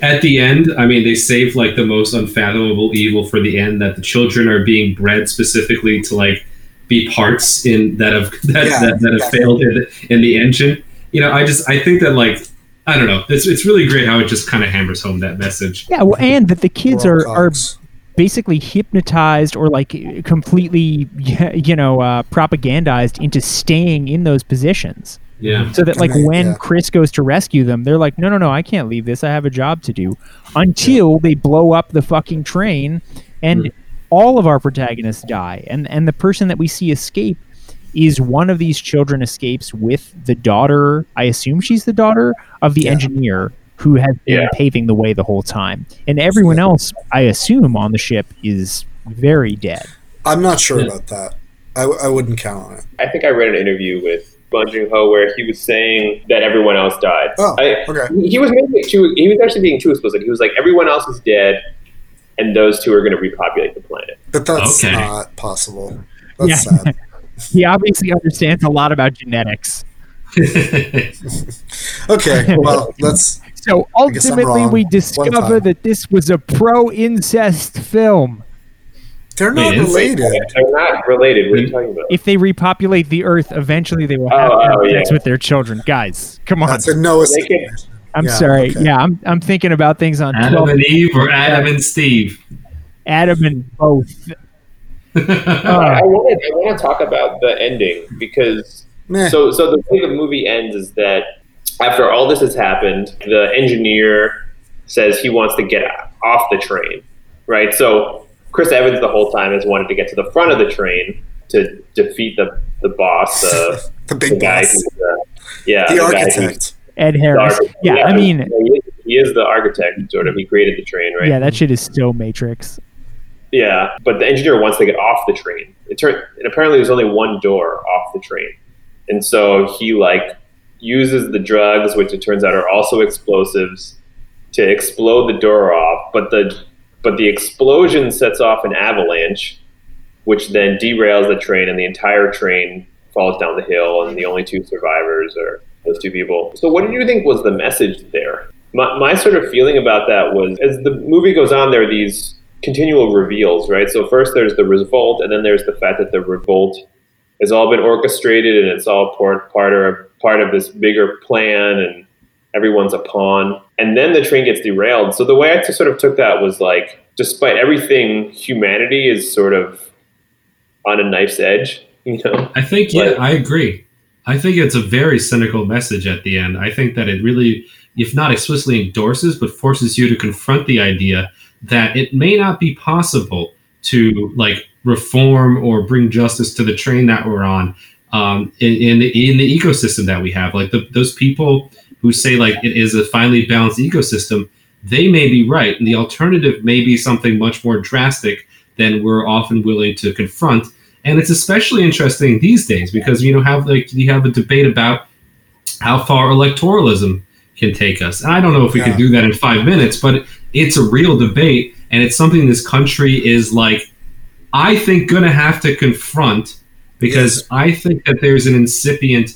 at 0.01 0.22
the 0.22 0.38
end, 0.38 0.72
I 0.78 0.86
mean, 0.86 1.05
they 1.05 1.14
save 1.14 1.57
like 1.57 1.76
the 1.76 1.84
most 1.84 2.14
unfathomable 2.14 2.95
evil 2.95 3.26
for 3.26 3.38
the 3.38 3.59
end 3.59 3.82
that 3.82 3.97
the 3.97 4.03
children 4.03 4.49
are 4.49 4.64
being 4.64 4.95
bred 4.95 5.28
specifically 5.28 6.01
to 6.03 6.16
like 6.16 6.47
be 6.88 7.11
parts 7.11 7.66
in 7.66 7.99
that 7.99 8.14
have 8.14 8.30
that, 8.45 8.66
Yeah, 8.66 8.80
that, 8.80 9.01
that 9.01 9.18
have 9.20 9.30
failed 9.30 9.61
in 9.61 9.74
the, 9.74 10.07
in 10.09 10.22
the 10.22 10.38
engine. 10.38 10.82
You 11.13 11.21
know, 11.21 11.33
I 11.33 11.45
just 11.45 11.69
I 11.69 11.79
think 11.79 12.01
that 12.01 12.13
like 12.13 12.39
I 12.87 12.97
don't 12.97 13.07
know, 13.07 13.25
it's 13.29 13.47
it's 13.47 13.65
really 13.65 13.87
great 13.87 14.07
how 14.07 14.19
it 14.19 14.27
just 14.27 14.49
kind 14.49 14.65
of 14.65 14.71
hammers 14.71 15.03
home 15.03 15.21
that 15.21 15.39
message. 15.39 15.87
Yeah, 15.89 16.03
well, 16.03 16.19
and 16.19 16.49
that 16.49 16.61
the 16.61 16.69
kids 16.69 17.05
We're 17.05 17.27
all 17.27 17.35
are, 17.35 17.47
are 17.47 17.53
basically 18.17 18.59
hypnotized 18.59 19.57
or 19.57 19.69
like 19.69 19.91
completely, 20.25 21.09
you 21.55 21.77
know, 21.77 22.01
uh, 22.01 22.23
propagandized 22.25 23.23
into 23.23 23.41
staying 23.41 24.09
in 24.09 24.25
those 24.25 24.43
positions. 24.43 25.19
Yeah. 25.41 25.73
So 25.73 25.83
that, 25.83 25.97
like, 25.97 26.13
when 26.15 26.47
yeah. 26.47 26.55
Chris 26.55 26.89
goes 26.89 27.11
to 27.13 27.23
rescue 27.23 27.65
them, 27.65 27.83
they're 27.83 27.99
like, 27.99 28.17
no, 28.17 28.29
no, 28.29 28.39
no, 28.39 28.51
I 28.51 28.63
can't 28.63 28.89
leave 28.89 29.07
this. 29.07 29.25
I 29.25 29.29
have 29.31 29.45
a 29.45 29.51
job 29.51 29.83
to 29.83 29.93
do. 29.93 30.17
Until 30.55 31.19
they 31.19 31.35
blow 31.35 31.73
up 31.73 31.89
the 31.89 32.03
fucking 32.03 32.45
train 32.45 33.03
and 33.43 33.73
all 34.11 34.39
of 34.39 34.47
our 34.47 34.61
protagonists 34.61 35.25
die. 35.27 35.65
And, 35.67 35.91
and 35.91 36.07
the 36.07 36.13
person 36.13 36.47
that 36.47 36.59
we 36.59 36.69
see 36.69 36.93
escape 36.93 37.39
is 37.95 38.20
one 38.20 38.51
of 38.51 38.59
these 38.59 38.80
children 38.80 39.22
escapes 39.22 39.72
with 39.74 40.14
the 40.24 40.34
daughter, 40.34 41.05
I 41.16 41.24
assume 41.24 41.61
she's 41.61 41.84
the 41.84 41.93
daughter 41.93 42.34
of 42.62 42.74
the 42.74 42.82
Yeah. 42.82 42.93
engineer 42.93 43.53
who 43.76 43.95
has 43.97 44.16
been 44.24 44.40
Yeah. 44.43 44.49
paving 44.55 44.86
the 44.86 44.95
way 44.95 45.12
the 45.12 45.24
whole 45.24 45.43
time. 45.43 45.86
And 46.07 46.18
everyone 46.20 46.59
else, 46.59 46.93
I 47.12 47.22
assume, 47.22 47.76
on 47.76 47.93
the 47.93 47.99
ship 47.99 48.26
is 48.43 48.84
very 49.07 49.57
dead. 49.57 49.84
I'm 50.24 50.40
not 50.43 50.61
sure 50.61 50.78
Yeah. 50.80 50.86
about 50.86 51.07
that. 51.09 51.34
I, 51.74 51.82
I 52.05 52.09
wouldn't 52.09 52.38
count 52.38 52.64
on 52.66 52.78
it. 52.78 52.84
I 52.99 53.09
think 53.09 53.24
I 53.24 53.28
read 53.30 53.49
an 53.49 53.57
interview 53.57 54.03
with 54.03 54.36
Bong 54.51 54.68
Joon 54.70 54.88
Ho 54.93 55.11
where 55.11 55.32
he 55.36 55.45
was 55.45 55.59
saying 55.59 56.22
that 56.28 56.43
everyone 56.43 56.76
else 56.76 56.95
died. 57.01 57.30
Oh, 57.38 57.57
I, 57.59 57.84
okay. 57.88 58.14
He 58.28 58.38
was 58.38 58.51
making 58.51 58.82
too. 58.88 59.12
He 59.16 59.28
was 59.28 59.38
actually 59.43 59.62
being 59.62 59.80
too 59.80 59.90
explicit. 59.90 60.22
He 60.22 60.28
was 60.30 60.38
like, 60.40 60.51
everyone 60.59 60.88
else 60.88 61.09
is 61.09 61.18
dead, 61.20 61.62
and 62.38 62.55
those 62.55 62.84
two 62.84 62.93
are 62.93 63.01
going 63.01 63.12
to 63.12 63.18
repopulate 63.18 63.74
the 63.74 63.80
planet. 63.80 64.18
But 64.30 64.45
that's 64.47 64.84
Okay. 64.84 64.93
not 64.95 65.34
possible. 65.36 66.05
That's 66.38 66.51
Yeah. 66.51 66.57
sad. 66.82 66.95
He 67.51 67.64
obviously 67.64 68.12
understands 68.12 68.62
a 68.64 68.70
lot 68.70 68.93
about 68.93 69.14
genetics. 69.14 69.84
Okay, 72.09 72.57
well, 72.59 72.95
let's. 73.01 73.40
So 73.62 73.86
ultimately, 73.95 74.66
we 74.66 74.82
discover 74.86 75.61
that 75.61 75.84
this 75.84 76.11
was 76.11 76.30
a 76.30 76.36
pro 76.38 76.90
incest 76.90 77.78
film. 77.78 78.43
They're 79.36 79.55
not 79.55 79.76
related. 79.76 80.18
They're 80.18 80.70
not 80.72 81.07
related. 81.07 81.49
What 81.49 81.61
are 81.61 81.62
you 81.62 81.70
talking 81.70 81.90
about? 81.93 82.07
If 82.11 82.24
they 82.24 82.36
repopulate 82.36 83.09
the 83.09 83.22
Earth, 83.22 83.53
eventually 83.53 84.05
they 84.07 84.16
will 84.16 84.30
have 84.30 84.51
Oh, 84.51 84.62
oh, 84.82 84.88
sex 84.90 85.11
yeah. 85.11 85.14
with 85.14 85.22
their 85.22 85.38
children. 85.38 85.80
Guys, 85.86 86.40
come 86.45 86.61
on. 86.64 86.70
That's 86.70 86.88
a 86.88 86.97
Noah. 86.97 87.24
They 87.32 87.43
can- 87.43 87.68
I'm 88.16 88.24
yeah, 88.24 88.32
sorry. 88.32 88.70
okay. 88.70 88.82
Yeah, 88.82 88.97
I'm, 88.97 89.20
I'm 89.24 89.40
thinking 89.40 89.70
about 89.70 90.01
things 90.01 90.20
on 90.20 90.34
Adam 90.34 90.55
12. 90.64 90.68
and 90.70 90.80
Eve 90.86 91.11
or 91.14 91.30
Adam 91.30 91.66
and 91.68 91.80
Steve. 91.80 92.43
adamant 93.07 93.76
both. 93.76 94.11
I 95.15 95.21
Uh, 95.21 96.01
want 96.05 96.41
to 96.41 96.47
I 96.47 96.57
want 96.57 96.79
to 96.79 96.83
talk 96.83 97.01
about 97.01 97.41
the 97.41 97.61
ending 97.61 98.05
because 98.19 98.87
Meh. 99.09 99.29
so 99.29 99.51
so 99.51 99.71
the 99.71 99.83
way 99.91 100.01
the 100.01 100.09
movie 100.09 100.47
ends 100.47 100.75
is 100.75 100.93
that 100.93 101.25
after 101.81 102.11
all 102.11 102.29
this 102.29 102.41
has 102.41 102.55
happened, 102.55 103.15
the 103.27 103.51
engineer 103.57 104.51
says 104.87 105.21
he 105.21 105.29
wants 105.29 105.55
to 105.57 105.63
get 105.63 105.85
off 106.23 106.47
the 106.51 106.59
train, 106.59 107.03
right? 107.47 107.73
So 107.75 108.27
Chris 108.53 108.71
Evans 108.73 109.01
the 109.01 109.09
whole 109.09 109.31
time 109.33 109.53
has 109.53 109.65
wanted 109.67 109.89
to 109.89 109.95
get 109.95 110.09
to 110.09 110.15
the 110.17 110.31
front 110.33 110.53
of 110.53 110.59
the 110.59 110.71
train 110.71 111.23
to 111.49 111.83
defeat 111.95 112.37
the 112.37 112.61
the 112.83 112.89
boss, 112.91 113.41
the, 113.43 113.91
the 114.09 114.15
the 114.15 114.15
big 114.15 114.41
guy 114.41 114.63
boss, 114.63 114.73
who's 114.73 114.87
uh, 114.87 115.17
yeah 115.67 115.87
the 115.93 115.99
guy 115.99 116.25
who's 116.25 116.37
architect. 116.37 116.75
Ed 116.99 117.17
Harris. 117.17 117.55
architect. 117.55 117.77
Yeah, 117.83 118.05
I 118.05 118.15
mean, 118.15 118.39
he 118.39 118.45
is, 118.77 118.85
he 119.07 119.15
is 119.17 119.33
the 119.35 119.43
architect, 119.45 120.11
sort 120.13 120.29
of. 120.29 120.35
He 120.35 120.45
created 120.45 120.77
the 120.79 120.85
train, 120.85 121.15
right? 121.17 121.27
yeah, 121.29 121.39
that 121.39 121.55
shit 121.55 121.71
is 121.71 121.89
so 121.93 122.13
Matrix. 122.13 122.79
Yeah, 123.53 123.97
but 124.03 124.19
the 124.19 124.27
engineer 124.27 124.61
wants 124.61 124.79
to 124.79 124.87
get 124.87 124.97
off 124.97 125.25
the 125.27 125.35
train. 125.35 125.77
It 125.89 125.99
turned, 125.99 126.23
and 126.39 126.47
apparently 126.47 126.79
there's 126.79 126.91
only 126.91 127.05
one 127.05 127.39
door 127.41 127.87
off 127.87 128.13
the 128.15 128.21
train, 128.21 128.55
and 129.09 129.25
so 129.25 129.77
he 129.79 129.93
like 129.93 130.37
uses 130.81 131.31
the 131.31 131.39
drugs, 131.39 131.95
which 131.95 132.13
it 132.13 132.21
turns 132.21 132.45
out 132.45 132.55
are 132.55 132.69
also 132.69 133.01
explosives, 133.01 133.97
to 134.53 134.69
explode 134.69 135.33
the 135.33 135.39
door 135.39 135.75
off. 135.75 136.13
But 136.15 136.31
the 136.31 136.65
but 137.03 137.19
the 137.19 137.29
explosion 137.29 138.11
sets 138.11 138.41
off 138.41 138.65
an 138.65 138.75
avalanche, 138.75 139.61
which 140.25 140.49
then 140.49 140.79
derails 140.79 141.29
the 141.29 141.39
train, 141.39 141.69
and 141.69 141.79
the 141.79 141.85
entire 141.85 142.33
train 142.33 142.87
falls 143.13 143.39
down 143.39 143.57
the 143.57 143.65
hill, 143.65 144.07
and 144.07 144.17
the 144.17 144.25
only 144.25 144.45
two 144.45 144.65
survivors 144.65 145.37
are 145.37 145.63
those 145.85 145.99
two 145.99 146.11
people. 146.11 146.53
So, 146.55 146.71
what 146.71 146.83
did 146.83 146.93
you 146.93 147.05
think 147.05 147.27
was 147.27 147.43
the 147.43 147.51
message 147.51 148.11
there? 148.13 148.49
My, 148.73 148.99
my 148.99 149.15
sort 149.15 149.35
of 149.35 149.51
feeling 149.51 149.77
about 149.77 150.09
that 150.09 150.33
was 150.33 150.59
as 150.61 150.79
the 150.83 150.93
movie 150.93 151.35
goes 151.35 151.53
on, 151.53 151.71
there 151.71 151.83
are 151.83 151.91
these 151.91 152.37
continual 152.63 153.13
reveals, 153.13 153.69
right? 153.69 153.89
So, 153.89 154.07
first 154.07 154.33
there's 154.35 154.57
the 154.57 154.65
revolt, 154.65 155.23
and 155.23 155.33
then 155.33 155.43
there's 155.43 155.65
the 155.65 155.73
fact 155.73 155.99
that 155.99 156.13
the 156.13 156.21
revolt 156.21 156.79
has 157.41 157.51
all 157.51 157.71
been 157.71 157.81
orchestrated 157.81 158.63
and 158.63 158.69
it's 158.69 158.87
all 158.87 159.17
part, 159.17 159.53
part, 159.53 159.73
of, 159.73 160.19
part 160.21 160.41
of 160.41 160.53
this 160.53 160.69
bigger 160.69 161.17
plan, 161.27 161.79
and 161.79 162.07
everyone's 162.55 162.95
a 162.95 163.01
pawn. 163.01 163.61
And 163.79 163.97
then 163.97 164.13
the 164.13 164.25
train 164.25 164.45
gets 164.45 164.61
derailed. 164.61 165.15
So, 165.15 165.25
the 165.25 165.35
way 165.35 165.59
I 165.59 165.63
sort 165.63 165.91
of 165.91 165.99
took 165.99 166.17
that 166.17 166.41
was 166.41 166.61
like, 166.61 167.01
despite 167.17 167.57
everything, 167.57 168.31
humanity 168.31 169.09
is 169.09 169.33
sort 169.33 169.55
of 169.55 169.91
on 170.87 171.01
a 171.01 171.05
knife's 171.05 171.41
edge, 171.41 171.85
you 172.05 172.21
know? 172.25 172.51
I 172.55 172.63
think, 172.63 172.93
yeah, 172.93 173.11
Right. 173.11 173.21
I 173.21 173.31
agree. 173.31 173.87
I 174.25 174.39
think 174.39 174.57
it's 174.57 174.77
a 174.77 174.81
very 174.81 175.19
cynical 175.19 175.67
message 175.67 176.07
at 176.07 176.23
the 176.23 176.39
end. 176.39 176.57
I 176.57 176.71
think 176.71 176.95
that 176.95 177.09
it 177.09 177.23
really, 177.25 177.67
if 177.97 178.15
not 178.15 178.31
explicitly 178.31 178.87
endorses, 178.87 179.37
but 179.37 179.51
forces 179.51 179.99
you 179.99 180.09
to 180.09 180.17
confront 180.17 180.67
the 180.67 180.79
idea 180.79 181.33
that 181.63 181.97
it 181.97 182.13
may 182.13 182.37
not 182.37 182.59
be 182.61 182.75
possible 182.75 183.55
to 183.83 184.33
like 184.37 184.69
reform 184.85 185.63
or 185.65 185.83
bring 185.83 186.11
justice 186.11 186.55
to 186.55 186.65
the 186.65 186.75
train 186.75 187.07
that 187.07 187.27
we're 187.27 187.45
on 187.45 187.75
um, 188.13 188.53
in, 188.59 188.75
in, 188.75 188.99
the, 188.99 189.31
in 189.31 189.39
the 189.39 189.59
ecosystem 189.59 190.07
that 190.07 190.21
we 190.23 190.31
have. 190.33 190.55
Like 190.55 190.71
the, 190.71 190.89
those 190.91 191.15
people 191.15 191.71
who 192.01 192.13
say 192.13 192.37
like 192.37 192.57
it 192.65 192.77
is 192.77 192.95
a 192.95 193.05
finely 193.05 193.47
balanced 193.47 193.79
ecosystem, 193.79 194.49
they 194.83 195.09
may 195.09 195.29
be 195.29 195.49
right, 195.49 195.79
and 195.79 195.87
the 195.87 195.95
alternative 195.95 196.65
may 196.65 196.85
be 196.85 196.97
something 196.97 197.39
much 197.39 197.65
more 197.65 197.79
drastic 197.79 198.49
than 198.77 199.03
we're 199.05 199.27
often 199.29 199.63
willing 199.63 199.95
to 199.97 200.13
confront 200.13 200.67
and 201.05 201.19
it's 201.19 201.31
especially 201.31 201.83
interesting 201.83 202.39
these 202.39 202.67
days 202.67 202.91
because 202.91 203.23
you 203.23 203.33
know 203.33 203.43
have 203.43 203.67
like 203.67 203.93
you 203.93 204.11
have 204.11 204.25
a 204.25 204.31
debate 204.31 204.67
about 204.67 205.09
how 205.81 206.05
far 206.05 206.29
electoralism 206.29 207.23
can 207.57 207.75
take 207.75 208.01
us. 208.01 208.23
And 208.23 208.33
I 208.33 208.41
don't 208.41 208.53
know 208.53 208.65
if 208.65 208.73
we 208.73 208.81
Yeah. 208.81 208.91
can 208.91 208.99
do 208.99 209.09
that 209.11 209.25
in 209.25 209.33
five 209.33 209.65
minutes, 209.65 209.97
but 209.99 210.27
it's 210.53 210.77
a 210.77 210.83
real 210.83 211.17
debate, 211.17 211.77
and 211.91 212.03
it's 212.03 212.17
something 212.17 212.47
this 212.47 212.67
country 212.67 213.27
is 213.27 213.53
like, 213.53 213.93
I 214.53 214.77
think, 214.77 215.11
going 215.11 215.23
to 215.23 215.33
have 215.33 215.61
to 215.63 215.75
confront 215.77 216.59
because 216.99 217.39
Yes. 217.39 217.47
I 217.51 217.73
think 217.73 218.05
that 218.05 218.19
there's 218.21 218.47
an 218.47 218.55
incipient 218.55 219.35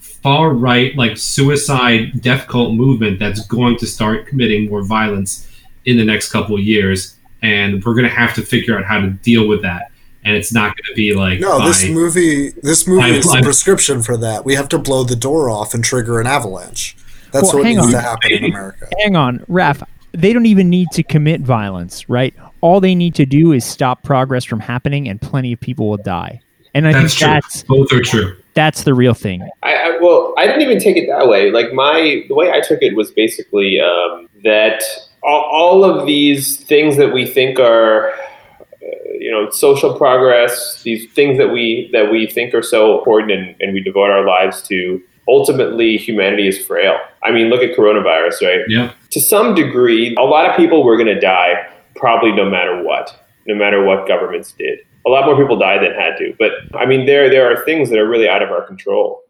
far 0.00 0.50
right, 0.50 0.94
like 0.96 1.16
suicide 1.16 2.20
death 2.22 2.46
cult 2.48 2.74
movement 2.74 3.18
that's 3.18 3.46
going 3.46 3.76
to 3.78 3.86
start 3.86 4.26
committing 4.26 4.68
more 4.68 4.82
violence 4.82 5.48
in 5.84 5.96
the 5.96 6.04
next 6.04 6.30
couple 6.32 6.54
of 6.56 6.62
years, 6.62 7.16
and 7.42 7.82
we're 7.84 7.94
going 7.94 8.08
to 8.08 8.14
have 8.14 8.34
to 8.34 8.42
figure 8.42 8.76
out 8.78 8.84
how 8.84 9.00
to 9.00 9.08
deal 9.10 9.48
with 9.48 9.62
that. 9.62 9.90
And 10.24 10.36
it's 10.36 10.52
not 10.52 10.76
going 10.76 10.84
to 10.88 10.94
be 10.94 11.14
like 11.14 11.40
No, 11.40 11.64
this 11.66 11.88
movie 11.88 12.50
this 12.62 12.86
movie 12.86 13.02
I- 13.02 13.08
is 13.10 13.24
the 13.24 13.38
I- 13.38 13.42
prescription 13.42 14.02
for 14.02 14.16
that. 14.18 14.44
We 14.44 14.54
have 14.56 14.68
to 14.70 14.78
blow 14.78 15.04
the 15.04 15.16
door 15.16 15.48
off 15.48 15.72
and 15.72 15.82
trigger 15.82 16.20
an 16.20 16.26
avalanche. 16.26 16.96
That's 17.32 17.44
Well, 17.52 17.58
what 17.62 17.64
needs 17.68 17.80
on. 17.80 17.90
to 17.92 18.00
happen 18.00 18.32
in 18.32 18.44
America. 18.44 18.88
Hang 19.00 19.16
on, 19.16 19.38
Raph. 19.48 19.82
They 20.12 20.32
don't 20.32 20.46
even 20.46 20.68
need 20.70 20.88
to 20.92 21.02
commit 21.02 21.40
violence, 21.42 22.08
right? 22.08 22.34
All 22.60 22.80
they 22.80 22.94
need 22.94 23.14
to 23.16 23.26
do 23.26 23.52
is 23.52 23.64
stop 23.64 24.02
progress 24.02 24.44
from 24.44 24.60
happening, 24.60 25.08
and 25.08 25.20
plenty 25.20 25.52
of 25.52 25.60
people 25.60 25.88
will 25.88 25.96
die. 25.98 26.40
And 26.74 26.86
I 26.86 26.92
That's 26.92 27.14
think 27.14 27.18
true. 27.18 27.28
that's 27.28 27.62
Both 27.64 27.92
are 27.92 28.02
true. 28.02 28.36
that's 28.54 28.82
the 28.84 28.94
real 28.94 29.14
thing. 29.14 29.48
I, 29.62 29.74
I 29.74 29.98
well, 30.00 30.34
I 30.36 30.46
didn't 30.46 30.62
even 30.62 30.78
take 30.78 30.96
it 30.96 31.08
that 31.08 31.26
way. 31.28 31.50
Like 31.50 31.72
my 31.72 32.24
the 32.28 32.34
way 32.34 32.50
I 32.50 32.60
took 32.60 32.82
it 32.82 32.94
was 32.94 33.10
basically 33.10 33.80
um, 33.80 34.28
that 34.44 34.82
all, 35.22 35.42
all 35.50 35.84
of 35.84 36.06
these 36.06 36.58
things 36.58 36.96
that 36.98 37.12
we 37.12 37.26
think 37.26 37.58
are, 37.58 38.10
uh, 38.12 38.86
you 39.18 39.30
know, 39.30 39.50
social 39.50 39.96
progress, 39.96 40.82
these 40.82 41.10
things 41.12 41.38
that 41.38 41.48
we 41.48 41.88
that 41.92 42.10
we 42.12 42.26
think 42.26 42.54
are 42.54 42.62
so 42.62 42.98
important 42.98 43.32
and, 43.32 43.56
and 43.60 43.72
we 43.72 43.80
devote 43.82 44.10
our 44.10 44.24
lives 44.26 44.62
to. 44.68 45.02
Ultimately, 45.26 45.98
humanity 45.98 46.48
is 46.48 46.64
frail. 46.64 46.98
I 47.22 47.32
mean, 47.32 47.48
look 47.48 47.62
at 47.62 47.76
coronavirus, 47.76 48.40
right? 48.42 48.60
Yeah. 48.66 48.92
To 49.10 49.20
some 49.20 49.54
degree, 49.54 50.14
a 50.18 50.22
lot 50.24 50.48
of 50.48 50.56
people 50.56 50.84
were 50.84 50.96
going 50.96 51.12
to 51.14 51.20
die 51.20 51.66
probably 51.96 52.32
no 52.32 52.48
matter 52.48 52.82
what, 52.82 53.14
no 53.46 53.54
matter 53.54 53.82
what 53.84 54.06
governments 54.06 54.52
did. 54.58 54.80
A 55.06 55.10
lot 55.10 55.24
more 55.24 55.36
people 55.36 55.56
died 55.58 55.82
than 55.82 55.94
had 55.94 56.16
to. 56.18 56.34
But 56.38 56.52
I 56.76 56.84
mean, 56.86 57.06
there 57.06 57.30
there 57.30 57.50
are 57.50 57.64
things 57.64 57.88
that 57.90 57.98
are 57.98 58.08
really 58.08 58.28
out 58.28 58.42
of 58.42 58.50
our 58.50 58.62
control. 58.66 59.22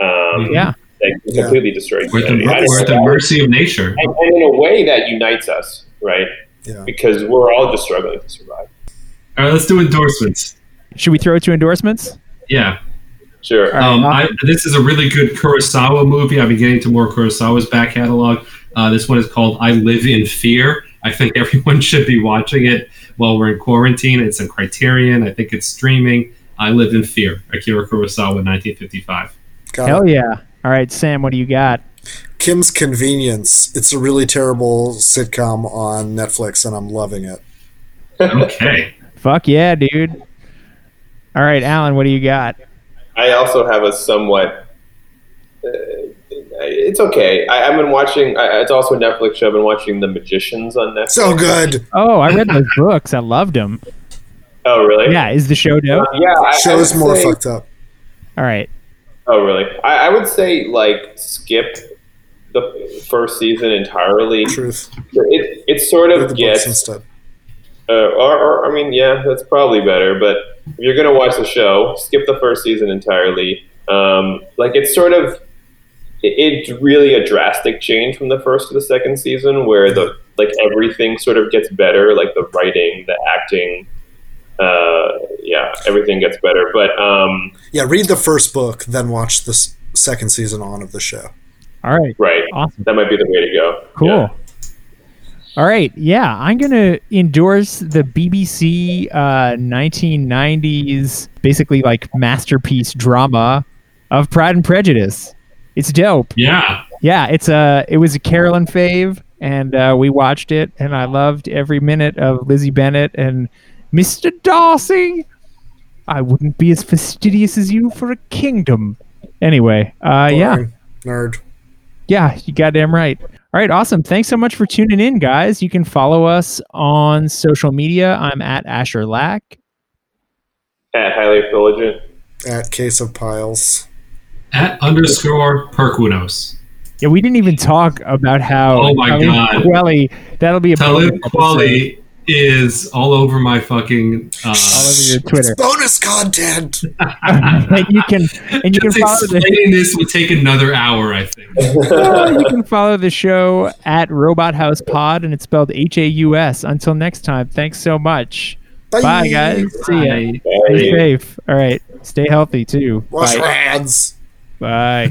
Um, 0.00 0.48
Yeah. 0.52 0.72
that 1.00 1.20
can 1.24 1.34
Yeah. 1.34 1.42
completely 1.42 1.72
destroy 1.72 2.00
We're 2.12 2.20
at, 2.26 2.38
the, 2.38 2.64
we're 2.68 2.80
at 2.80 2.86
the 2.86 3.00
mercy 3.02 3.42
of 3.44 3.50
nature. 3.50 3.94
and, 3.98 4.14
and 4.18 4.36
in 4.36 4.42
a 4.42 4.50
way 4.50 4.84
that 4.84 5.08
unites 5.08 5.48
us, 5.48 5.84
right? 6.00 6.26
Yeah. 6.64 6.82
Because 6.86 7.24
we're 7.24 7.52
all 7.52 7.70
just 7.70 7.84
struggling 7.84 8.20
to 8.20 8.28
survive. 8.28 8.68
All 9.38 9.44
right, 9.44 9.52
let's 9.52 9.66
do 9.66 9.80
endorsements. 9.80 10.56
Should 10.96 11.10
we 11.12 11.18
throw 11.18 11.36
it 11.36 11.42
to 11.44 11.52
endorsements? 11.52 12.18
Yeah. 12.48 12.78
Sure. 13.42 13.74
Um, 13.76 14.04
I'll- 14.04 14.24
I, 14.24 14.28
this 14.42 14.66
is 14.66 14.74
a 14.74 14.80
really 14.80 15.08
good 15.08 15.30
Kurosawa 15.30 16.06
movie. 16.06 16.40
I've 16.40 16.48
been 16.48 16.58
getting 16.58 16.80
to 16.80 16.90
more 16.90 17.08
Kurosawa's 17.08 17.66
back 17.66 17.92
catalog. 17.94 18.44
Uh, 18.76 18.90
this 18.90 19.08
one 19.08 19.18
is 19.18 19.26
called 19.30 19.58
I 19.60 19.72
Live 19.72 20.06
in 20.06 20.26
Fear. 20.26 20.84
I 21.02 21.12
think 21.12 21.36
everyone 21.36 21.80
should 21.82 22.06
be 22.06 22.22
watching 22.22 22.66
it 22.66 22.88
while 23.16 23.38
we're 23.38 23.52
in 23.52 23.58
quarantine. 23.58 24.20
It's 24.20 24.40
a 24.40 24.48
Criterion. 24.48 25.22
I 25.26 25.32
think 25.32 25.52
it's 25.52 25.66
streaming. 25.66 26.34
I 26.58 26.70
Live 26.70 26.94
in 26.94 27.04
Fear, 27.04 27.42
Akira 27.52 27.88
Kurosawa, 27.88 28.44
1955. 28.44 29.34
Got 29.72 29.88
Hell 29.88 30.02
it. 30.02 30.12
yeah! 30.12 30.40
All 30.64 30.70
right, 30.70 30.90
Sam, 30.92 31.22
what 31.22 31.30
do 31.32 31.38
you 31.38 31.46
got? 31.46 31.80
Kim's 32.38 32.70
Convenience. 32.70 33.74
It's 33.76 33.92
a 33.92 33.98
really 33.98 34.26
terrible 34.26 34.94
sitcom 34.94 35.64
on 35.72 36.14
Netflix, 36.14 36.66
and 36.66 36.74
I'm 36.76 36.88
loving 36.88 37.24
it. 37.24 37.40
Okay. 38.20 38.94
Fuck 39.16 39.48
yeah, 39.48 39.74
dude! 39.74 40.22
All 41.34 41.42
right, 41.42 41.62
Alan, 41.62 41.94
what 41.94 42.04
do 42.04 42.10
you 42.10 42.20
got? 42.20 42.56
I 43.16 43.32
also 43.32 43.66
have 43.66 43.82
a 43.82 43.92
somewhat. 43.92 44.66
Uh, 45.64 45.68
it's 46.60 47.00
okay. 47.00 47.46
I, 47.46 47.68
I've 47.68 47.76
been 47.76 47.90
watching. 47.90 48.36
I, 48.36 48.60
it's 48.60 48.70
also 48.70 48.94
a 48.94 48.98
Netflix 48.98 49.36
show. 49.36 49.46
I've 49.48 49.52
been 49.54 49.64
watching 49.64 50.00
The 50.00 50.08
Magicians 50.08 50.76
on 50.76 50.94
Netflix. 50.94 51.10
So 51.10 51.34
good. 51.36 51.86
Oh, 51.92 52.20
I 52.20 52.34
read 52.34 52.48
those 52.48 52.66
books. 52.76 53.14
I 53.14 53.18
loved 53.20 53.54
them. 53.54 53.80
Oh, 54.64 54.84
really? 54.84 55.12
Yeah, 55.12 55.30
is 55.30 55.48
the 55.48 55.54
show 55.54 55.80
dope? 55.80 56.06
Uh, 56.06 56.18
yeah. 56.20 56.34
I, 56.38 56.48
I 56.50 56.56
Show's 56.58 56.92
would 56.94 57.00
more 57.00 57.16
say- 57.16 57.24
fucked 57.24 57.46
up. 57.46 57.66
All 58.36 58.44
right. 58.44 58.68
Oh, 59.26 59.44
really? 59.44 59.64
I, 59.84 60.06
I 60.06 60.08
would 60.08 60.26
say 60.26 60.66
like 60.68 61.12
skip 61.16 61.76
the 62.52 63.02
first 63.08 63.38
season 63.38 63.70
entirely. 63.70 64.44
Truth. 64.46 64.90
It 65.12 65.64
it 65.68 65.80
sort 65.80 66.10
of 66.10 66.28
the 66.30 66.34
gets, 66.34 66.66
instead. 66.66 67.02
uh, 67.88 67.92
or, 67.92 68.36
or 68.38 68.66
I 68.70 68.74
mean, 68.74 68.92
yeah, 68.92 69.22
that's 69.26 69.42
probably 69.44 69.80
better. 69.80 70.18
But 70.18 70.36
if 70.66 70.78
you're 70.78 70.96
gonna 70.96 71.12
watch 71.16 71.36
the 71.36 71.44
show, 71.44 71.94
skip 71.96 72.26
the 72.26 72.38
first 72.40 72.64
season 72.64 72.90
entirely. 72.90 73.64
Um, 73.88 74.40
like 74.56 74.72
it's 74.74 74.94
sort 74.94 75.12
of 75.12 75.34
it, 75.34 75.40
it's 76.22 76.70
really 76.82 77.14
a 77.14 77.26
drastic 77.26 77.80
change 77.80 78.16
from 78.16 78.28
the 78.28 78.40
first 78.40 78.68
to 78.68 78.74
the 78.74 78.80
second 78.80 79.18
season, 79.18 79.66
where 79.66 79.92
the 79.92 80.16
like 80.38 80.50
everything 80.64 81.18
sort 81.18 81.36
of 81.36 81.50
gets 81.50 81.70
better, 81.70 82.14
like 82.14 82.34
the 82.34 82.42
writing, 82.54 83.04
the 83.06 83.16
acting. 83.36 83.86
Uh, 84.58 85.18
yeah, 85.42 85.72
everything 85.86 86.20
gets 86.20 86.36
better. 86.42 86.70
But 86.72 86.98
um, 87.00 87.52
Yeah, 87.72 87.84
read 87.88 88.06
the 88.08 88.16
first 88.16 88.52
book, 88.52 88.84
then 88.84 89.08
watch 89.08 89.44
the 89.44 89.54
second 89.94 90.28
season 90.30 90.60
on 90.60 90.82
of 90.82 90.92
the 90.92 91.00
show. 91.00 91.30
All 91.82 91.98
right. 91.98 92.14
right, 92.18 92.44
Awesome. 92.52 92.84
that 92.84 92.94
might 92.94 93.08
be 93.08 93.16
the 93.16 93.24
way 93.26 93.40
to 93.40 93.52
go. 93.54 93.86
Cool. 93.94 94.08
Yeah. 94.08 94.28
All 95.56 95.64
right. 95.66 95.90
Yeah, 95.96 96.36
I'm 96.38 96.58
going 96.58 96.70
to 96.72 97.00
endorse 97.10 97.78
the 97.78 98.02
BBC 98.02 99.08
uh, 99.12 99.56
1990s, 99.56 101.28
basically 101.42 101.80
like 101.82 102.08
masterpiece 102.14 102.92
drama 102.92 103.64
of 104.10 104.28
Pride 104.30 104.56
and 104.56 104.64
Prejudice. 104.64 105.34
It's 105.76 105.92
dope. 105.92 106.32
Yeah. 106.36 106.84
Yeah, 107.02 107.26
it's 107.26 107.48
a 107.48 107.84
it 107.88 107.96
was 107.96 108.14
a 108.14 108.18
Carolyn 108.18 108.66
fave. 108.66 109.22
and 109.40 109.74
uh, 109.74 109.96
we 109.98 110.10
watched 110.10 110.52
it, 110.52 110.70
and 110.78 110.94
I 110.94 111.06
loved 111.06 111.48
every 111.48 111.80
minute 111.80 112.18
of 112.18 112.46
Lizzie 112.46 112.70
Bennet 112.70 113.12
and 113.14 113.48
Mr. 113.92 114.30
Darcy. 114.42 115.26
I 116.08 116.20
wouldn't 116.20 116.58
be 116.58 116.70
as 116.72 116.82
fastidious 116.82 117.56
as 117.56 117.72
you 117.72 117.90
for 117.90 118.10
a 118.12 118.16
kingdom. 118.30 118.96
Anyway, 119.40 119.94
uh, 120.02 120.30
yeah, 120.32 120.58
Nerd. 121.04 121.38
yeah, 122.08 122.38
you 122.44 122.52
goddamn 122.52 122.94
right. 122.94 123.18
All 123.22 123.58
right, 123.60 123.70
awesome. 123.70 124.02
Thanks 124.02 124.28
so 124.28 124.36
much 124.36 124.54
for 124.54 124.66
tuning 124.66 125.00
in, 125.00 125.18
guys. 125.18 125.62
You 125.62 125.70
can 125.70 125.84
follow 125.84 126.24
us 126.24 126.60
on 126.72 127.28
social 127.28 127.72
media. 127.72 128.14
I'm 128.16 128.42
at 128.42 128.66
Asher 128.66 129.06
Lack. 129.06 129.58
At 130.94 131.12
highly 131.14 131.38
intelligent. 131.38 132.02
At 132.46 132.70
Case 132.70 133.00
of 133.00 133.14
Piles. 133.14 133.86
At 134.52 134.82
underscore 134.82 135.70
Perkunos. 135.70 136.56
Yeah, 136.98 137.08
we 137.08 137.20
didn't 137.20 137.36
even 137.36 137.56
talk 137.56 138.00
about 138.04 138.40
how. 138.40 138.82
Oh 138.82 138.94
my 138.94 139.08
Talib 139.08 139.26
God. 139.26 139.62
Kweli, 139.62 140.12
that'll 140.38 140.60
be 140.60 140.72
a 140.72 140.76
Talib 140.76 141.18
bonus 141.20 141.32
Kweli 141.32 142.00
is 142.26 142.88
all 142.88 143.12
over 143.12 143.38
my 143.38 143.58
fucking. 143.58 144.30
Uh, 144.44 144.48
all 144.48 144.54
over 144.54 145.12
your 145.12 145.20
Twitter. 145.20 145.54
Bonus 145.56 145.98
content. 145.98 146.82
and 147.22 147.86
you 147.88 148.02
can 148.02 148.22
and 148.50 148.74
you 148.74 148.80
can 148.80 148.92
just 148.92 148.98
follow 148.98 149.26
the 149.26 149.36
explaining 149.38 149.70
this 149.70 149.96
would 149.96 150.08
take 150.08 150.30
another 150.30 150.74
hour, 150.74 151.14
I 151.14 151.24
think. 151.26 151.48
you 151.56 152.44
can 152.48 152.62
follow 152.64 152.96
the 152.96 153.10
show 153.10 153.72
at 153.84 154.10
Robot 154.10 154.54
House 154.54 154.80
Pod, 154.80 155.24
and 155.24 155.32
it's 155.32 155.44
spelled 155.44 155.70
H 155.72 155.98
A 155.98 156.06
U 156.06 156.36
S. 156.36 156.64
Until 156.64 156.94
next 156.94 157.22
time, 157.22 157.48
thanks 157.48 157.80
so 157.80 157.98
much. 157.98 158.58
Bye, 158.90 159.28
guys. 159.28 159.64
See 159.84 159.94
ya. 159.94 160.32
Bye. 160.32 160.40
Stay 160.66 160.90
safe. 160.90 161.38
All 161.48 161.54
right. 161.54 161.82
Stay 162.02 162.26
healthy 162.28 162.64
too. 162.64 163.04
Wash 163.10 163.30
Bye. 163.30 163.36
your 163.36 163.50
hands. 163.50 164.16
Bye. 164.60 165.10